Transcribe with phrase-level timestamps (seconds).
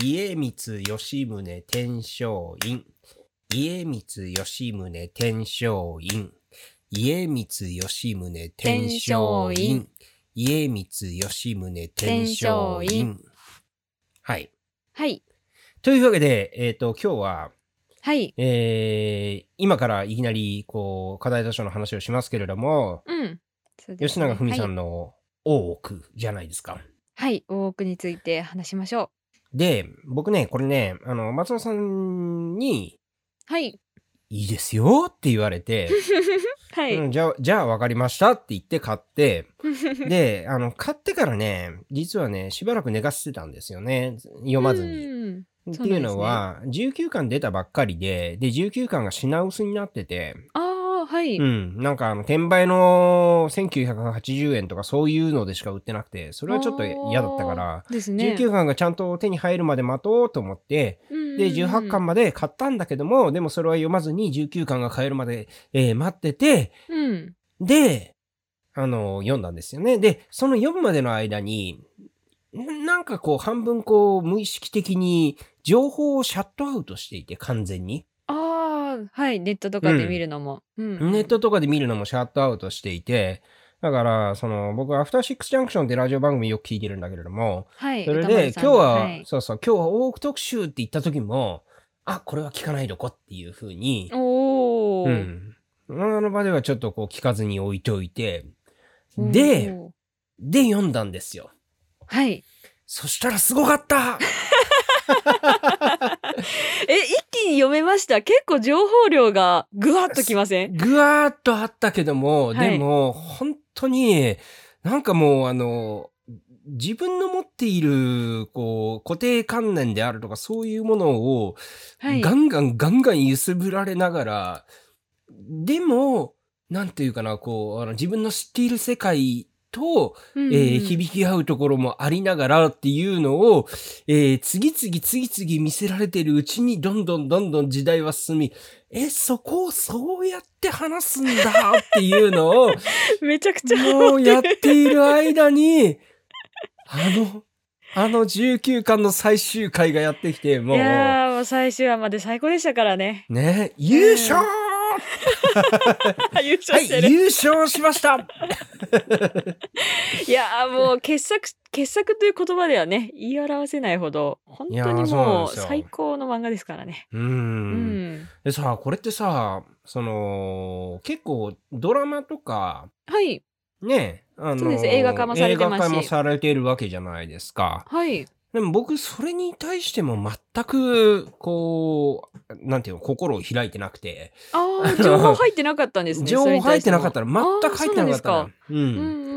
[0.00, 2.84] 家光吉宗天璋院。
[3.48, 6.30] 家光吉宗天璋院。
[6.90, 9.88] 家光吉宗天璋院。
[10.34, 13.18] 家光吉宗天璋院。
[14.22, 14.52] はい。
[14.92, 15.24] はい。
[15.82, 17.50] というわけで、えっ、と、今日は、
[18.00, 18.32] はい。
[18.36, 23.40] えー今からいきなり、こう、課題図書の話をしますけれども、うん。
[23.84, 26.78] そうです吉永文さはいんの大奥じゃないですか。
[27.16, 27.44] はい。
[27.48, 29.10] 大奥について話しましょ
[29.52, 32.98] で、僕ね、これね、あの、松尾さんに、
[33.48, 33.52] う。
[33.52, 33.80] はい。
[34.30, 35.88] いいですよって言われて、
[36.72, 36.96] はい。
[36.96, 39.46] うん、じゃあ、じゃあ分かりましたって言って買って、
[40.06, 44.16] で、あの、買ってからね、実はね、しばらく寝かせてたんですよね。
[44.40, 45.06] 読まずに。
[45.06, 50.67] うんっていうのは、19巻出たばっかりで、で、19巻が品薄になってて、ああ、
[51.08, 51.38] はい。
[51.38, 58.36] うん、なんかあの、転売の1980円とかそういうのでしか売ってなくて、それはちょっと嫌だったから、ですね。
[58.38, 61.00] 19巻がちゃんと手に入るまで待とうと思って、
[61.38, 67.34] で、18巻まで買ったんだけども、でもそれは読まずに19巻が買えるまで、えー待ってて、うん。
[67.58, 68.14] で、
[68.74, 69.98] あの、読んだんですよね。
[69.98, 71.80] で、その読むまでの間に、
[72.54, 78.04] んなんかこう、半分こう、無意識的に情報をシャットアウトしていて、完全に。
[79.12, 79.40] はい。
[79.40, 80.62] ネットとかで見るのも。
[80.76, 81.12] うん。
[81.12, 83.42] ネットとかで見るのもシャットアウトしていて、
[83.80, 88.04] だから、その、僕はアフターシックスジャンクションってラジオ番組よく聞いてるんだけれども、はい。
[88.04, 91.62] それで、今日さんのは、いそうそう、今日は大奥特集って言った時も、
[92.04, 95.04] あ、これは聞かないどこっていう風に、おお。
[95.06, 95.54] うん。
[95.90, 98.46] あの場ではちょっとこう聞かずに置いといて、
[99.16, 99.90] で、おー、
[100.40, 101.50] で読んだんですよ。
[102.06, 102.44] はい。
[102.86, 104.24] そしたらすごかったえ、
[106.88, 108.22] 一気に読めました？
[108.22, 110.76] 結構情報量がぐわっときません？
[110.76, 114.36] ぐわーっとあったけども、はいでも、本当に、
[114.82, 116.10] なんかもうあの、
[116.66, 121.56] 自分の持っている、こう、固定観念であるとか、そういうものを、
[121.98, 122.20] はい。
[122.20, 124.64] ガンガンガンガン揺すぶられながら、
[125.30, 126.34] でも、
[126.68, 130.54] なんていうかな、こう、あの自分の知っている世界と、うんうん。
[130.54, 133.66] えー響き合うところもありながらっていうのを、
[134.06, 138.52] えー次々次々見せられてるうちにどんどんどんどん時代は進み、
[138.90, 141.34] え、そこをそうやって話すんだっ
[141.92, 142.72] ていうのを、
[143.20, 145.98] めちゃくちゃもうやっている間に、
[146.88, 147.44] あの、
[147.94, 153.26] あの19巻の最終回がやってきて、もう、いやーもう最終話まで最高でしたからね。
[153.28, 154.67] ね、優勝優は
[156.42, 157.10] い、勝してる。
[157.10, 158.16] 優勝しました
[160.26, 167.06] いやーもう傑作、傑作という言葉ではね、言い表せないほど、本当にもう最高の漫画ですからね。
[167.12, 167.18] う。
[167.18, 168.28] うんん。
[168.44, 173.42] でさ、これってさ、その、結構ドラマとか、はい。
[173.80, 177.84] ね、あのそうです映画化もされてますし映画化もされているわけじゃないですか。
[177.88, 178.26] はい。
[178.52, 186.26] でも僕、それに対しても全く、こう、なんていうの、心を開いてなくて、ああ、 情報入ってなかったんですね。
[186.30, 188.64] 情報入ってなかったらら全く入ってなかったそうですか。
[188.70, 188.98] ううんん。
[188.98, 189.28] うん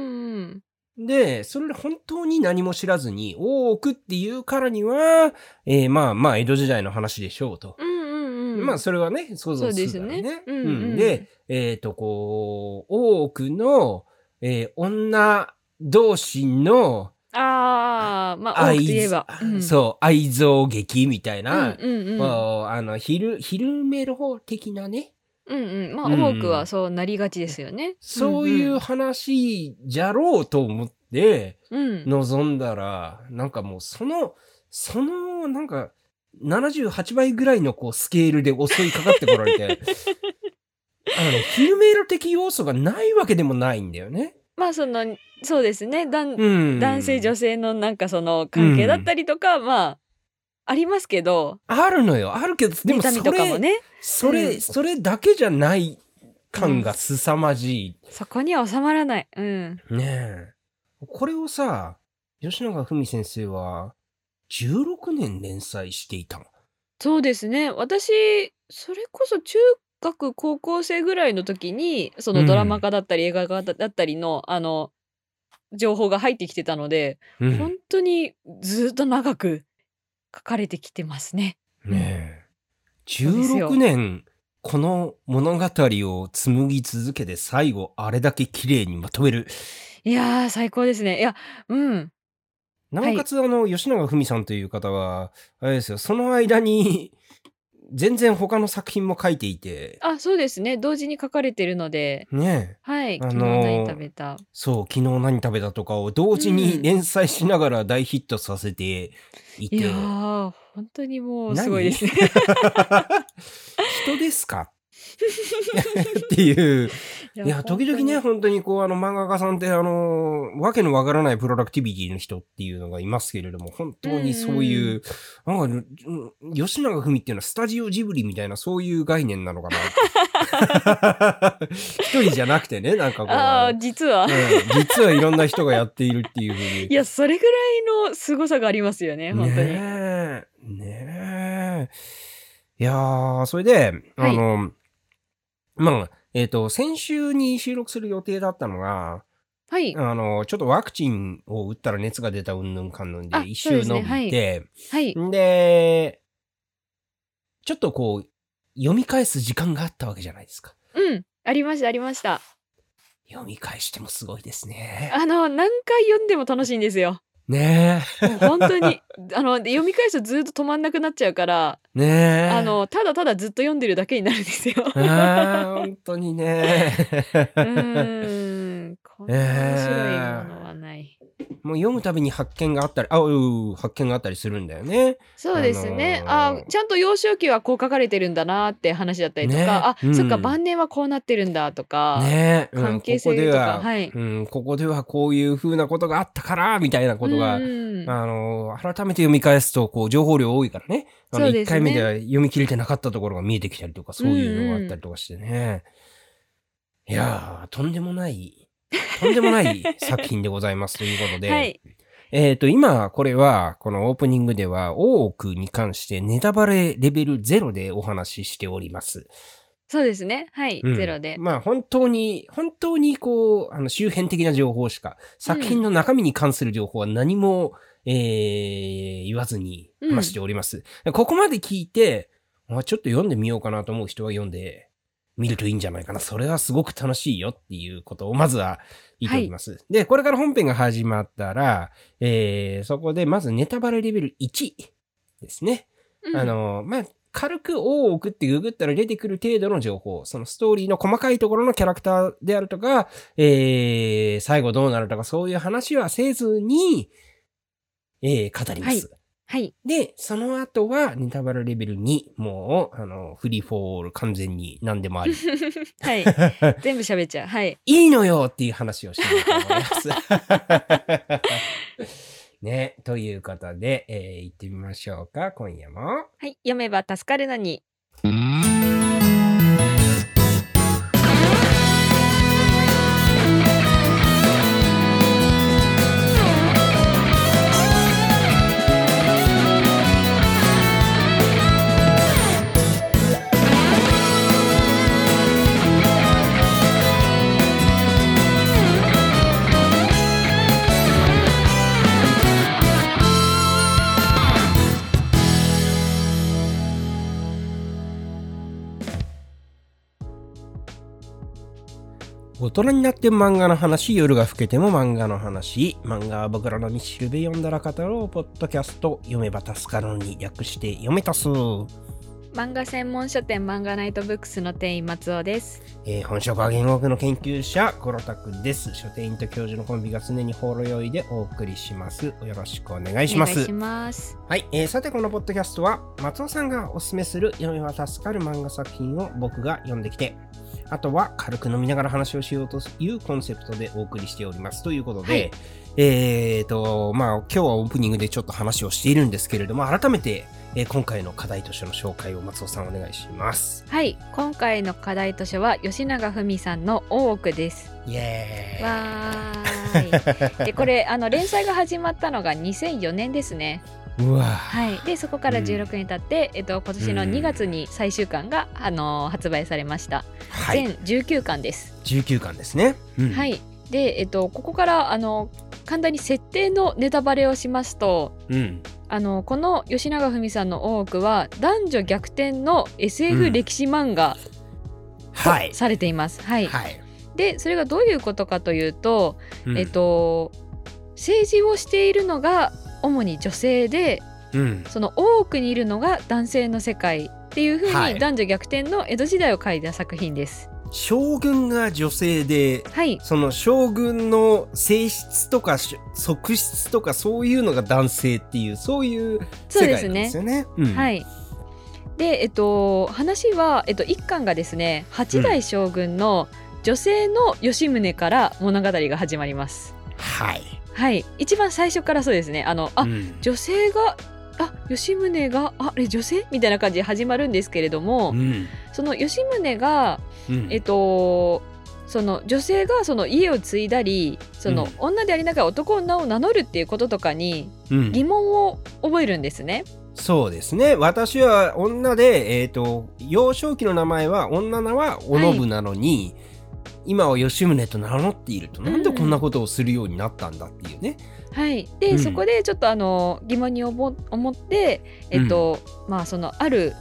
[0.97, 5.33] で、それで本当に何も知らずに、大奥っていうからには、
[5.65, 7.75] えーまあまあ、江戸時代の話でしょうと。
[7.79, 7.87] うん。
[7.87, 8.65] うんうんうん。
[8.65, 10.19] まあ、それはね、想像するからね。
[10.19, 14.05] そうですねうんうんで、えっ、と、こう、大奥の、
[14.41, 19.27] えー女同士のああ、まあ、多くと言えば。
[19.41, 22.17] うんそう、愛憎劇みたいうんな、うんうん。
[22.17, 25.13] もうあの、昼、昼メロ的なね、
[25.47, 25.95] うんうん。
[25.95, 27.95] まあ、うん多くはそうなりがちですよね。
[27.99, 32.09] そういう話じゃろうと思って、うんうん。
[32.09, 34.35] 望んだら、なんかもうその、
[34.69, 35.91] その、なんか、
[36.43, 39.63] 78倍ぐらいのこうスケールで襲いかかってこられて、
[41.17, 44.35] あのね、フィルメール的要素がないわけでもないんだよね。
[44.61, 46.05] まあ、その、そうですね。
[46.05, 46.79] だんうん。
[46.79, 49.99] 男性女性のなんかその関係だったりとか、まあ、
[50.65, 52.35] ありますけど、あるのよ。
[52.35, 55.97] あるけど、でもそれ、かもね、それ、うんそれだけじゃない
[56.51, 59.27] 感が凄まじそこには収まらない。
[59.35, 59.81] うん。
[59.89, 59.93] い。
[59.95, 60.53] ねえ。
[61.07, 61.97] これをさ、
[62.39, 63.95] 吉永文先生は、
[64.51, 66.45] 16年連載していたの。
[66.99, 67.71] そうですね。
[67.71, 69.57] 私、それこそ中
[70.01, 74.91] 学、高校生ぐらいの時に、そのドラマ化だったり映画化だったりの、あの、
[75.71, 79.63] 情報が入ってきてたので、うん本当にずっと長く
[80.35, 81.57] 書かれてきてますね。
[81.85, 82.51] ねえ。
[83.05, 84.25] そうですよ16年、
[84.61, 89.47] この物語を紡ぎ続けて最後、あれだけ綺麗にまとめる。
[90.03, 91.19] いやー、最高ですね。
[91.19, 91.35] いや、
[91.67, 92.11] うん。
[92.91, 97.13] なおかつ、あの、吉永文さんという方は、あれですよ、その間に、
[97.93, 100.77] 全然他の作品も書いていて、あ、そうですね。
[100.77, 103.19] 同時に書かれてるので、ねえはい。
[103.21, 104.37] あのー昨日何食べた？
[104.53, 109.11] そう、昨日何食べたとかを同時に連載しながら大ヒットさせて
[109.59, 112.11] いて、いやー、本当にもう何すごいですね。
[114.03, 114.61] 人ですか？
[114.61, 114.73] っ
[116.35, 116.89] ていう。
[117.33, 125.01] いや、時々ね、本本当にこう、あの、漫画家さんって、あの、わけのわからないプロダクティビティの人っていうのがいますけれども、本当にそういう、
[125.45, 125.67] なんか、う
[126.49, 131.59] ん吉永文っていうのはスタジオジブリみたいな、そういう概念なのかな。
[131.71, 134.25] 一人じゃなくてね、なんかこう、ああ、実は。
[134.25, 134.29] うん
[134.73, 136.85] 実はいろんな人がやっているっていうふうに。
[136.87, 137.49] いや、それぐら
[138.07, 139.55] いの凄さがありますよね、本当に。
[139.55, 140.45] ねえ。
[140.63, 141.89] ねえ。
[142.79, 144.71] いやー、それで、はいあの、
[145.75, 149.23] まあ、えっ、と、先週に収録する予定だったのが、
[149.69, 149.95] はい。
[149.95, 155.17] あの、ちょっとワクチンを打ったら熱が出たうんぬんかんぬんであ一周伸びて、はい。
[155.17, 156.21] んで、
[157.65, 158.27] ちょっとこう、
[158.77, 160.75] 読み返す時間があったわけじゃないですか。
[160.93, 161.23] うん。
[161.45, 162.41] ありました、ありました。
[163.29, 165.09] 読み返してもすごいですね。
[165.13, 167.21] あの、何回読んでも楽しいんですよ。
[167.47, 169.01] ねもう本当に。
[169.33, 171.99] あの、読み返すとずっと止まんなくなっちゃうから、え。
[171.99, 172.49] ねえ。
[172.49, 174.75] あの、ただただずっと読んでるだけになるんですよ。
[174.93, 176.93] 本当にね。
[177.33, 178.97] うーん。
[179.03, 180.60] こんな面白いもの。
[181.63, 185.17] もう読むたびに発見があったり、あう発見があったりするんだよね。
[185.35, 186.23] そうですね。
[186.25, 201.07] あのーあちゃんと幼少期はこう書かれてるんだなって話だったりとか、ねあ、うんそっか晩年はこうなってるんだとか、ねえ、うん関係性ここでとかは、はいうん、ここではこういう風なことがあったから、みたいなことが、うんあの、改めて読み返すと、こう、情報量多いからね。
[201.31, 205.83] あの、そうですね1回目では読み切れてなかったところが見えてきたりとか、そういうのがあったりとかしてね。
[207.07, 208.60] いやー、とんでもない、
[209.19, 211.49] とんでもない作品でございますということで。
[211.51, 211.79] はい。
[212.31, 219.27] えっ、と、今、これは、このオープニングでは、大奥に関してネタバレレベル0でお話ししております。
[219.89, 220.47] そうですね。
[220.53, 220.79] はい。
[220.81, 221.35] うんゼロで。
[221.37, 227.73] まあ、本当に、本当に、こう、あの、周辺的な情報しか、作品の中身に関する情報は何も、
[228.05, 230.83] えー言わずに話しております。
[231.13, 232.29] ここまで聞いて、
[232.67, 234.89] あちょっと読んでみようかなと思う人は読んで
[235.41, 236.19] みるといいんじゃないかな。
[236.19, 238.79] それはすごく楽しいよっていうことをまずは
[239.19, 239.85] 言っております。
[239.89, 244.73] で、これから本編が始まったら、えーそこでまずネタバレレベル1
[245.41, 245.87] ですね。
[246.23, 253.07] うんあの、まあ、軽く大奥ってググったら出てくる程度の情報、そのストーリーの細かいところのキャラクターであるとか、
[253.37, 257.09] えー、最後どうなるとかそういう話はせずに、
[258.21, 259.07] えー、語ります。
[259.07, 259.20] はい。
[259.85, 265.33] で、その後はネタバレレベル2、もう、あの、フリーフォーオール完全に何でもあり。
[266.01, 266.23] はい。
[266.81, 267.47] 全部喋っちゃう。
[267.47, 267.77] はい。
[267.85, 270.09] いいのよっていう話をしたいと思います。
[272.61, 276.01] ね、ということで、えー、行ってみましょうか、今夜も。
[276.01, 276.57] はい。
[276.63, 277.83] 読めば助かるのに。
[312.63, 321.47] 大人になって漫画の話、夜が更けても漫画の話、漫画は僕らの道しるべ読んだら語ろう、ポッドキャスト、読めば助かるのに略して読めたす。
[321.49, 321.87] 漫
[322.73, 325.81] 画専門書店漫画ナイトブックスの店員松尾です。
[326.05, 328.93] えー本職は言語学の研究者、コロタクです。
[328.93, 332.27] 書店員と教授のコンビが常にほろ酔いでお送りします。
[332.27, 334.37] よろしくお願いします。
[334.47, 340.35] はい、えーさてこのポッドキャストは松尾さんがおすすめする読めば助かる漫画作品を僕が読んできて
[340.91, 345.51] あとは軽く飲みながら話をしようというコンセプトでお送りしておりますということで、はい
[345.97, 350.45] えーとまあ今日はオープニングでちょっと話をしているんですけれども改めて、
[350.75, 354.17] えー今回の課題図書の紹介を松尾さんお願いしますはい。
[354.33, 357.91] 今回の課題図書は吉永文さんの大奥です。
[358.07, 360.65] イエーイわーい。
[360.65, 363.83] で、これ、あの、連載が始まったのが2004年ですね。
[364.19, 364.43] うわ。
[364.43, 364.99] はい。
[365.05, 365.65] で、そこからうん。
[365.65, 367.31] 16年経って、えっと、今年のうん。
[367.31, 370.23] 2月に最終巻が、あの発売されました。
[370.49, 370.87] はい。
[370.87, 371.95] 全19巻です。
[372.05, 373.33] 19巻ですね、うん。
[373.33, 373.59] はい。
[373.89, 375.49] で、えっと、ここから、あの、
[375.85, 378.81] 簡単に設定のネタバレをしますと、うん。
[379.11, 383.53] あのこの吉永文さんの大奥は男女逆転の SF うん。
[383.53, 384.37] 歴史漫画
[385.33, 385.69] はい。
[385.71, 386.41] とされています。
[386.43, 387.01] はい、はい、
[387.35, 389.77] でそれがどういうことかというと、うん。
[389.77, 390.53] えっと
[391.17, 394.21] 政治をしているのが主に女性で
[394.53, 400.69] うんその大奥にいるのが男性の世界っていうふうはいに男女逆転の江戸時代を書いた作品です。
[400.93, 409.39] 将軍が女性ではい、その将軍の性質とかし側室とかそういうのが男性っていうそういう
[409.69, 410.65] そうです世界なんでねすよね。
[410.77, 411.25] うんはい。
[412.17, 416.47] で、えっと、話は、えっと、一巻がですね、八代将軍の
[416.83, 419.95] 女性の吉宗から物語が始まります。
[420.17, 420.80] はい。
[421.01, 422.63] はい、一番最初からそうですね。
[422.63, 423.33] あの、あ、うん。
[423.41, 424.15] 女性が、
[424.59, 428.67] あ、吉宗が、あ、あれ女性みたいな感じで始まるんですけれども、うん。
[428.93, 430.67] その吉宗が、うん。
[430.69, 431.63] えっと、
[432.05, 434.89] その女性がその家を継いだりその、うん。
[434.99, 438.11] 女でありながら男女を名乗るっていうこととかにうん。
[438.11, 439.85] 疑問を覚えるんですね。
[440.13, 440.95] そうですね。
[440.95, 446.35] 私は女で、えっ、と、幼少期の名前は、女名はおのぶなのに、
[447.05, 451.17] 今は吉宗と名乗っていると、なんでこんなことをするようになったんだっていうね。
[451.51, 452.19] はい、で、うん。
[452.19, 456.93] そこでちょっとあの疑問に思思って、えっとまあそのある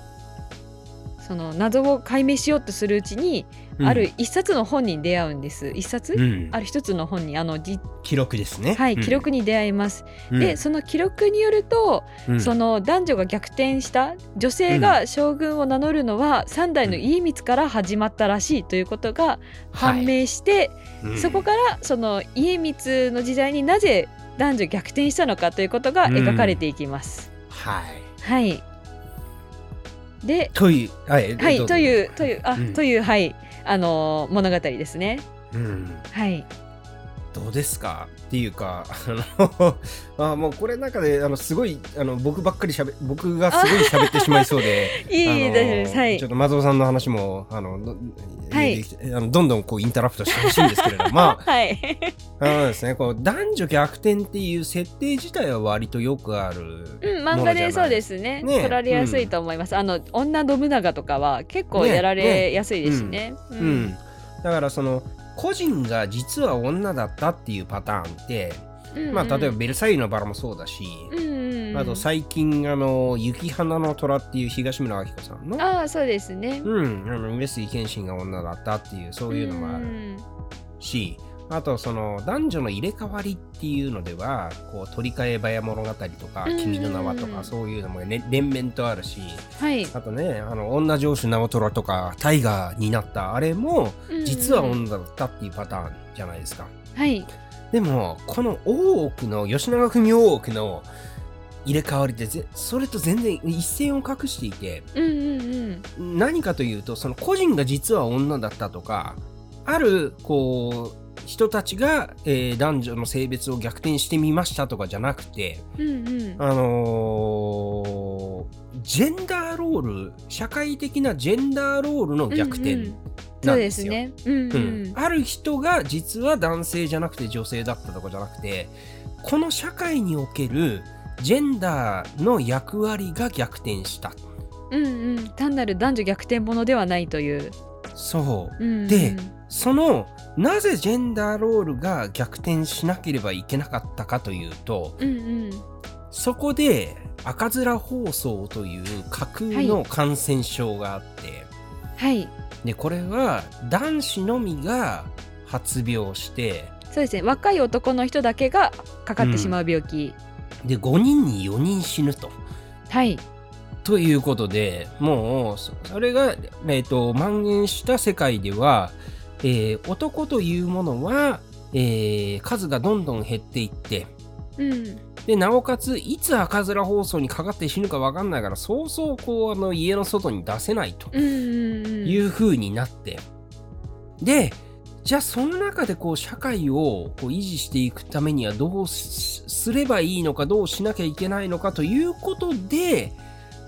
[1.31, 3.47] その謎を解明しようとするうちに、
[3.79, 3.87] うん。
[3.87, 5.71] ある一冊の本に出会うんです。
[5.77, 6.49] 一冊、うん。
[6.51, 8.75] ある一つの本にあのじ、記録ですね。
[8.75, 9.01] はい、うん。
[9.01, 10.05] 記録に出会います。
[10.33, 10.41] うん。
[10.41, 12.41] でその記録によると、うん。
[12.41, 19.39] その男女が逆転した女性が将軍を名乗るのは三代の家光から始まったらしいということが
[19.71, 20.73] 判明して、
[21.05, 24.07] はいそこからその家光の時代になぜ
[24.37, 27.33] 男女逆転したのかということが描かれていきます。
[27.49, 28.21] はい。
[28.23, 28.63] はい。
[30.25, 33.35] で、という、はい、はいというというあ、うんというはい
[33.65, 35.21] あのー物語ですね。
[35.55, 36.45] うん、はい。
[37.33, 38.09] どうですか？
[38.31, 39.77] っていうか、あの、
[40.33, 45.97] あもうこれの中で、あの、すごい、あの、僕ばっかりしゃべ、僕がすごい喋ってしまいそうで、 いい大丈夫です。
[45.97, 46.29] はいちょっ。
[46.29, 47.97] と松尾さんの話も、あの、ど
[48.53, 52.13] はいあのどんどんこうインタラプトしてほしいんですけれども、ま はい。
[52.39, 56.61] あ、あのですね、こう男女逆転っていう設定自体は割とよくある。
[57.03, 63.97] うん、漫画でそうですねね取られやすいと思います、あの女信長とかは結構ねやられやすいですねううん。
[64.45, 65.03] だからその、
[65.41, 68.53] 個人が実は女だったっていうパターンって、
[68.95, 71.77] うんまあ、例えばベルサイユのバラもそうだし、うんうんうん。
[71.79, 76.61] あと最近、あの、雪花の虎っていう東村明子さんの、ああそうですね。
[76.63, 80.17] うん、あの上杉謙信が女だったっていう、そういうのもあるん。
[80.79, 81.17] し、
[81.51, 89.21] あとその男女の入れ替わりっていうのでは、こう取り替え早物語とか、うん君の名はとか、そういうのも、ね、連綿とあるし、
[89.59, 89.85] はい。
[89.93, 93.93] あとね、あの女城主直虎とか、タイガーになったあれも、
[94.25, 96.67] 実はうん女だったっていうパターンじゃないですか。
[96.95, 97.27] はい。
[97.73, 100.83] でも、この大奥の、吉永文大奥の
[101.65, 106.19] 入れ替わりってぜ、それと全然一線を画していて、うんうんうん。
[106.19, 109.17] 何かというと、その個人が実は女だったとか、
[109.67, 116.37] ある、こう、人たちが、えー男女の性別を逆転してみましたとかじゃなくて、うんうん。
[116.39, 122.93] あのージェンダーロール、社会的なジェンダーロールの逆転
[123.45, 124.13] なんですすね。
[124.25, 124.99] うんううんん。
[124.99, 128.69] ある人が実は男性じゃなくて女性だったとかじゃなくて
[129.23, 130.83] この社会における
[131.23, 134.13] ジェンダーの役割が逆転した。
[134.71, 135.29] うんうん。
[135.31, 137.51] 単なる男女逆転ものではないという。
[137.95, 138.65] そう。
[138.65, 138.89] うんうん。
[138.89, 139.17] で
[139.51, 145.13] そのなぜジェンダーロールが逆転しなければいけなかったかというとうんう
[145.49, 145.51] ん。
[146.11, 151.45] そこで赤面放送という架空の感染症があって、
[151.97, 152.29] はい。
[152.65, 155.05] でこれは男子のみが
[155.47, 157.23] 発病してそうですね。
[157.23, 158.73] 若い男の人だけが
[159.05, 160.13] かかってしまう病気、
[160.65, 162.31] で5人に4人死ぬと。
[162.89, 163.19] はい。
[163.85, 166.33] ということでもうそそれが、
[166.67, 168.91] えー、と蔓延した世界では、
[169.43, 171.41] えー男というものは、
[171.73, 174.07] えー数がどんどん減っていって
[174.59, 174.99] うん。
[175.27, 183.19] でなおかついつ赤面放送にかかって死ぬか分かんないからそうそうこうあの家の外に出せないという風になって、
[184.23, 184.51] で
[185.05, 193.13] じゃあその中でこう社会をこう維持していくためにはどうすすればいいのかどうしなきゃいけないのかということで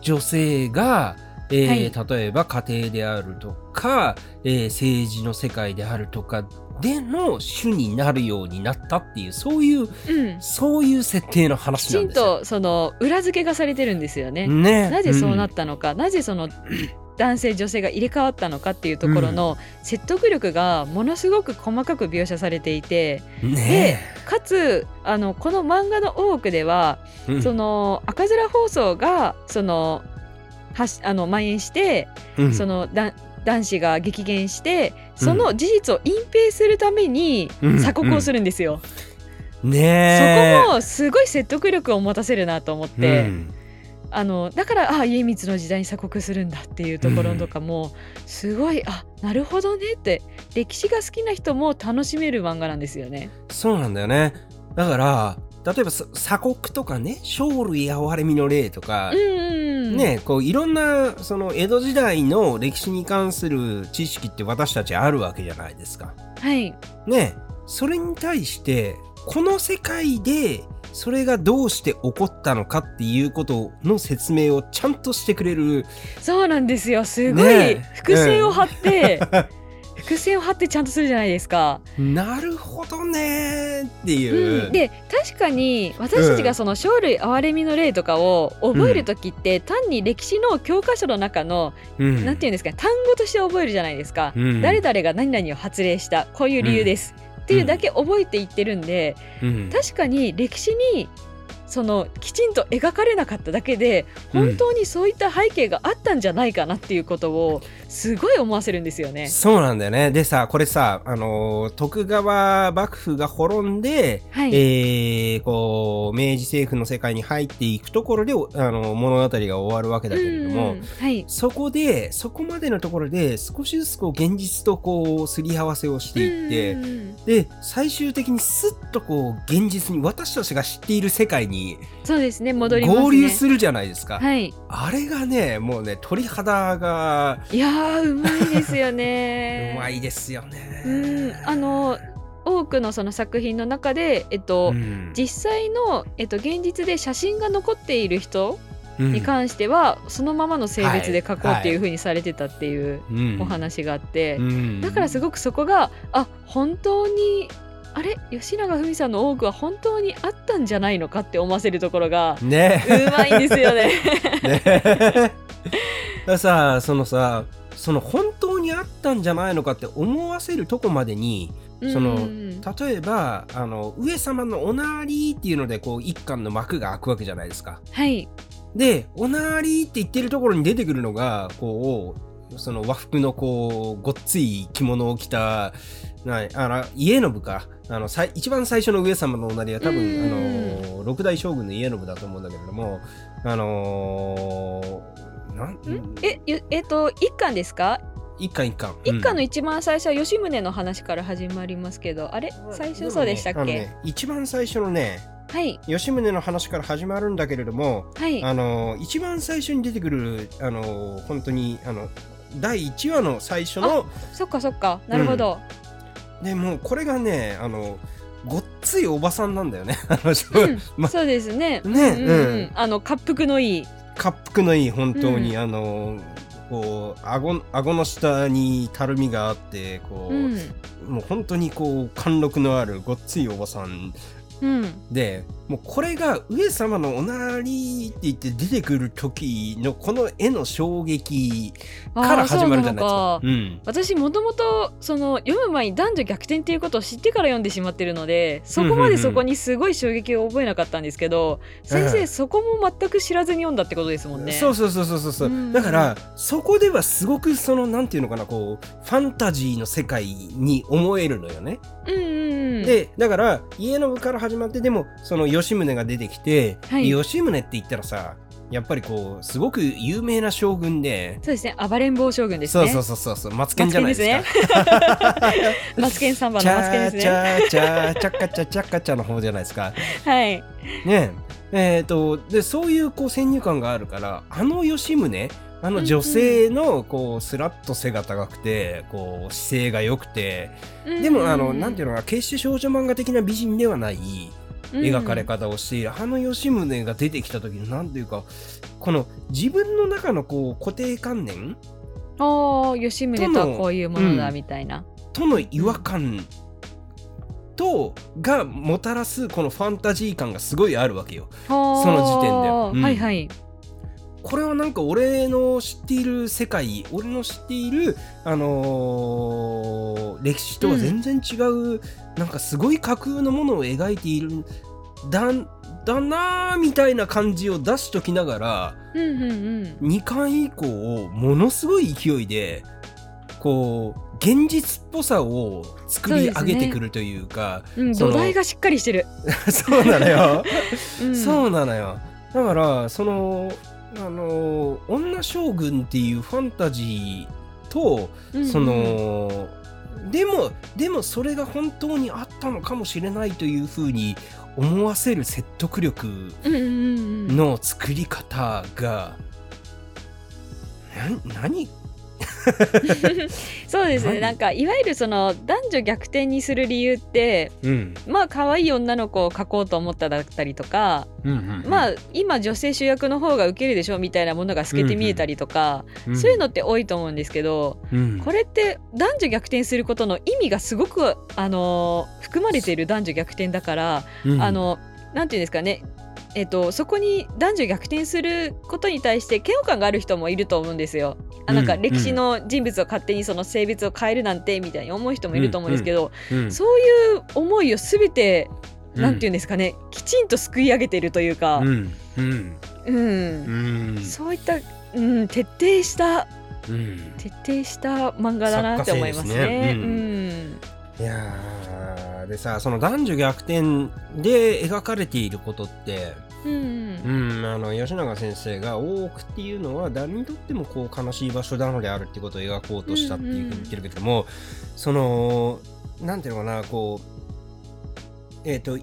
[0.00, 1.16] 女性が、
[1.50, 6.44] えー例えば家庭であるとか、えー政治の世界であるとか
[6.80, 10.40] での主になるようになったっていうそういううん。
[10.40, 12.38] そういう設定のき話ちんなんですよ。
[12.38, 14.46] とその裏付けがされてるんですよね。
[14.46, 16.48] ね、なぜそうなっんたのか、なぜその
[17.18, 27.42] 男性女性が入れ替わったのかっていうところの説得力がものすごく細かく描写されていてねかつあのこの漫画の多くでは、えうん。
[27.42, 30.02] その赤面放送がその
[30.72, 33.12] はしあの蔓延して、うんそのだ
[33.44, 38.80] 男子が激減してその事実を隠蔽するためにうん鎖国をするんですよ。
[39.64, 43.22] ねえそこもすごい説得力を持たせるなと思って。
[43.22, 43.54] うん
[44.14, 47.92] あのだからあ家光の時代に鎖国するんだっていうところとかも、
[48.26, 50.20] すごいあなるほどねって
[50.54, 53.30] 歴史が好きな人も楽しめる漫画なんですよね。
[53.50, 54.34] そうなんだよね。
[54.76, 66.14] だから、例えばさ鎖国とかね、生類憐れみの例とかね、こういろんなその江戸時代の歴史に関する知識って私たちあるわけじゃないですか。
[66.40, 66.74] はい。
[67.06, 67.34] ね、
[67.66, 75.86] それに対してこの世界でそれがどうして起こったのかっていうことの説明をちゃんとしてくれる。
[76.20, 77.04] そうなんですよ。
[77.04, 79.20] すごい伏線を張って、
[80.02, 81.80] 伏線を張ってちゃんとするじゃないですか。
[81.96, 92.24] なるほどねっていう、うん、で確かに私たちがその生類憐れみの例とかを覚える時って、単に歴史の教科書の中の、うん。
[92.24, 94.60] なんていうんですかね単語として覚えるじゃないですか、うん。
[94.60, 99.70] 誰々が何々を発令したこういう理由です、っていうだけ覚えていってるんで、うん。
[99.72, 101.08] 確かに歴史に
[101.72, 104.46] そのきちんと描かれなかっただけでうん。
[104.48, 109.28] 本当にそういった背景があったんじゃないかなっていうことをすごい思わせるんですよね。
[109.28, 110.10] そうなんだよね。
[110.10, 114.54] でさ、これさ、あのー徳川幕府が滅んで、はい。
[114.54, 121.24] えーこう、明治政府の世界に入っていくところで、おあの物語が終わるわけだけれども、うんはい。
[121.26, 127.16] そこで、そこまでのところで、少しずつこう、現実とこう、すり合わせをしていって、うん。
[127.24, 131.61] で、最終的にスッとこう、現実に、私たちが知っている世界に
[132.04, 133.04] そうですね戻りますね。
[133.04, 134.18] 合流するじゃないですか。
[134.18, 134.52] はい。
[134.68, 137.38] あれがね、もうね、鳥肌が。
[137.52, 139.76] いやーうまいですようね。
[139.80, 140.82] まいですよね。
[140.86, 141.32] うん。
[141.46, 141.98] あの
[142.44, 145.12] 多くのその作品の中で、えっとうん。
[145.14, 148.58] 実際の、えっと、現実で写真が残っている人
[148.98, 149.12] うん。
[149.12, 153.38] に関しては、そのままの性別で描こうっていうはい風にされてたっていううん。
[153.40, 154.80] お話があって、うん。
[154.80, 157.48] だからすごくそこがあ本当に
[157.94, 163.90] あれ吉永文さんの多くは本当にあったんじゃないのかって思わせるところがねうまいんですよね。
[164.42, 165.32] ね
[166.26, 167.44] ださそのさ
[167.76, 171.52] その本当にあったんじゃないのかって思わせるとこまでに
[171.92, 177.80] そのうん例えばあの上様のおなーりーっていうのでこう一巻の幕が開くわけじゃないですか。
[177.90, 178.28] はい
[178.74, 185.72] でおなーりーって言ってるところに出てくるのがこうその和服のこうごっつい着物を着た
[186.24, 187.66] なあの家信か。
[187.88, 190.24] あのさい一番最初の上様のおなりは多分うん。
[190.24, 193.00] あの六代将軍の家信だと思うんだけれども
[193.44, 195.78] あのーなん
[196.22, 198.00] えゆえっと一巻ですか？
[198.38, 198.94] 一巻一巻。
[199.04, 202.50] 一巻のうん一番最初は吉宗の話から始まりますけどあれ？
[202.70, 205.18] 最初そうでしたっけ、もねね一番最初のね
[205.50, 205.78] はい。
[205.86, 208.42] 吉宗の話から始まるんだけれどもはい。
[208.42, 212.08] あの一番最初に出てくるあの本当にあの
[212.58, 215.00] 第1話の最初のそっかそっか。
[215.08, 215.58] なるほど、
[216.42, 217.98] でもうこれがねあの
[218.44, 219.96] ごっついおばさんなんだよね。
[220.96, 221.80] まそうですね。
[221.84, 222.28] ねうん。
[222.28, 222.70] うん。
[222.74, 223.86] あの滑腹のいい。
[224.16, 225.56] 滑腹のいい本当に、うん。
[225.58, 226.18] あの
[226.68, 230.54] こう顎顎の下にたるみがあってこう、うん。
[231.08, 234.12] もう本当にこう貫禄のあるごっついおばさん
[234.62, 235.12] うん。
[235.12, 241.72] でもうこれが上様のおなりって言って出てくる時のこの絵の衝撃
[242.14, 243.40] から始まるじゃないですか。
[243.42, 243.80] うん。
[243.84, 252.28] 私もともとその読む前に男女逆転っていうことを知ってから読んでしまってるのでそこまでそこにすごい衝撃を覚えなかったんですけど、先生、うん。
[252.28, 254.52] そこも全く知らずに読んだってことですもんね。
[254.52, 255.72] そうそうそうそうそうそう、うん。
[255.72, 261.80] だからそこではすごくそのなんていうのかなこうファンタジーの世界に思えるのよね。
[262.06, 262.31] うんうんうん、
[262.86, 268.36] でだから家信から始まってでもその吉宗が出てきて、はいで吉宗って言ったらさ
[268.70, 271.38] やっぱりこうすごく有名な将軍で。
[271.42, 272.88] そうですね暴れん坊将軍ですね。
[272.88, 275.34] そうそうそうそうそうマツケンじゃないですか。
[275.98, 277.32] マツケン サンバチのマツケンですャーチね。
[277.32, 279.92] ャーチャーチャッカチャチャッカチャの方じゃないですか。
[280.24, 280.64] はい。
[281.04, 281.30] ね
[281.72, 285.48] えー、とでそういうこう先入観があるからあの吉宗
[285.82, 290.70] あの女性のこうスラッと背が高くてこう姿勢が良くて
[291.04, 294.18] でもあのなんていうのかな決して少女漫画的な美人ではない
[294.92, 298.44] 描かれ方をしている、あの吉宗が出てきた時のなんていうか
[299.00, 301.76] この自分の中のこう固定観念
[302.38, 305.04] おー吉宗とはこういうものだみたいな。
[305.32, 306.44] との違和感
[307.74, 311.48] とがもたらすこのファンタジー感がすごいあるわけよ。
[311.66, 313.48] その時点でうんはいはい。
[314.42, 322.00] これはなんか俺の知っている世界俺の知っている、あのー歴史とは全然違う、
[322.36, 324.64] なんかすごい架空のものを描いているん
[325.30, 325.52] だ
[326.04, 329.42] だなーみたいな感じを出しときながらうんうん
[330.00, 330.08] うん。
[330.08, 330.86] 2巻以降
[331.28, 332.82] ものすごい勢いで
[333.60, 339.26] こう現実っぽさを作り上げてくるというかうん、その土台がしっかりしてる。
[339.70, 340.64] そうなのよ。
[341.22, 342.18] うん、そうなのよ。
[342.52, 343.72] だから、その、
[344.16, 348.68] あの女将軍っていうファンタジーと、うんうん。
[348.68, 349.68] その
[350.30, 354.36] でもでもそれが本当にあったのかもしれないというふうに
[354.76, 356.80] 思わせる説得力うんうんうん
[357.50, 357.56] うん。
[357.56, 359.36] の作り方が、
[361.44, 361.88] な何
[363.88, 364.34] そうですね。
[364.34, 364.40] 何？
[364.40, 368.14] なんかいわゆるその男女逆転にする理由ってうん。
[368.26, 371.90] まあ可愛い女の子を描こうと思っただったりとか、うんうんうん。
[371.90, 378.38] まあ今女性主役の方がウケるでしょみたいなものが透けて見えたりとか、うんそういうのって多いと思うんですけど、うん。
[378.38, 384.62] これって男女逆転することの意味がすごくあの含まれている男女逆転だから、うん。
[384.62, 384.98] あの
[385.34, 386.02] なんていうんですかね
[386.54, 391.36] えっと、そこに男女逆転することに対して嫌悪感がある人もいると思うんですよ。
[391.66, 398.68] あなんかうん歴史の人物を勝手にその性別を変えるなんてみたいに思う人もいると思うんですけど、うんそういう思いを全て、
[399.14, 402.76] うんなんていうんですかねきちんとすくい上げてるというか、うんうん。
[403.06, 404.14] うん。
[404.16, 404.22] うん。
[404.22, 404.76] そういった、
[405.14, 406.48] うん、徹底した
[406.88, 407.34] うん。
[407.36, 409.54] 徹底した漫画だなって思いますね。
[409.54, 409.96] すね。
[409.98, 410.48] ううん。
[410.48, 410.78] ん
[411.20, 413.82] いやーでさその男女逆転
[414.36, 416.72] で描かれていることって、うん
[417.24, 424.46] うん、あの吉永先生が大奥っていうのは誰にとってもこう悲しい場所なのであるってことを描こうとしたっていうふうに言ってるけども、
[424.96, 425.80] その
[426.20, 427.20] なんていうのかなこ
[428.64, 428.98] うえっ、と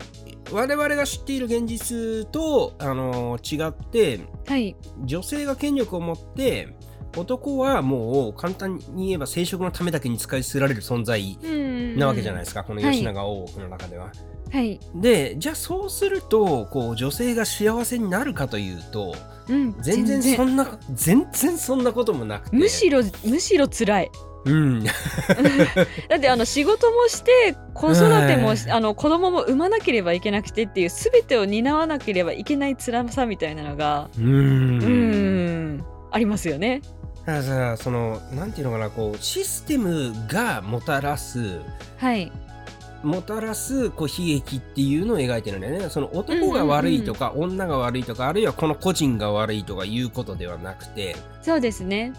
[0.52, 4.75] 我々が知っている現実とあの違ってはい。
[5.04, 6.69] 女性が権力を持って
[7.17, 11.38] 男はもう簡単に言えば生殖のためだけに使い捨てられる存在
[11.98, 14.12] なわけじゃないですか、この吉永大奥の中では。
[14.52, 19.13] はい、でじゃあそうするとこう女性が幸せになるかというと
[19.50, 22.56] うん、全然そんな全然そんなこともなくて。
[22.56, 24.12] むしろむしろ辛い。
[24.45, 24.84] うん。
[24.86, 24.93] だ
[26.15, 28.78] ってあの仕事もして子育てもし、はい。
[28.78, 36.82] あの子供も産まなければいけなくてっていう全てを担わなければいけない辛さみたいなのがううんんありますよね。
[37.30, 41.60] だからさそのなんていうのかなこうシステムがもたらす
[41.98, 42.32] はい
[43.04, 52.12] もたらすこう悲劇っていうのを描いてるんだよねその男が悪いとか、女が悪いとかあるいはこの個人が悪いとかいうことではなくてそうですね。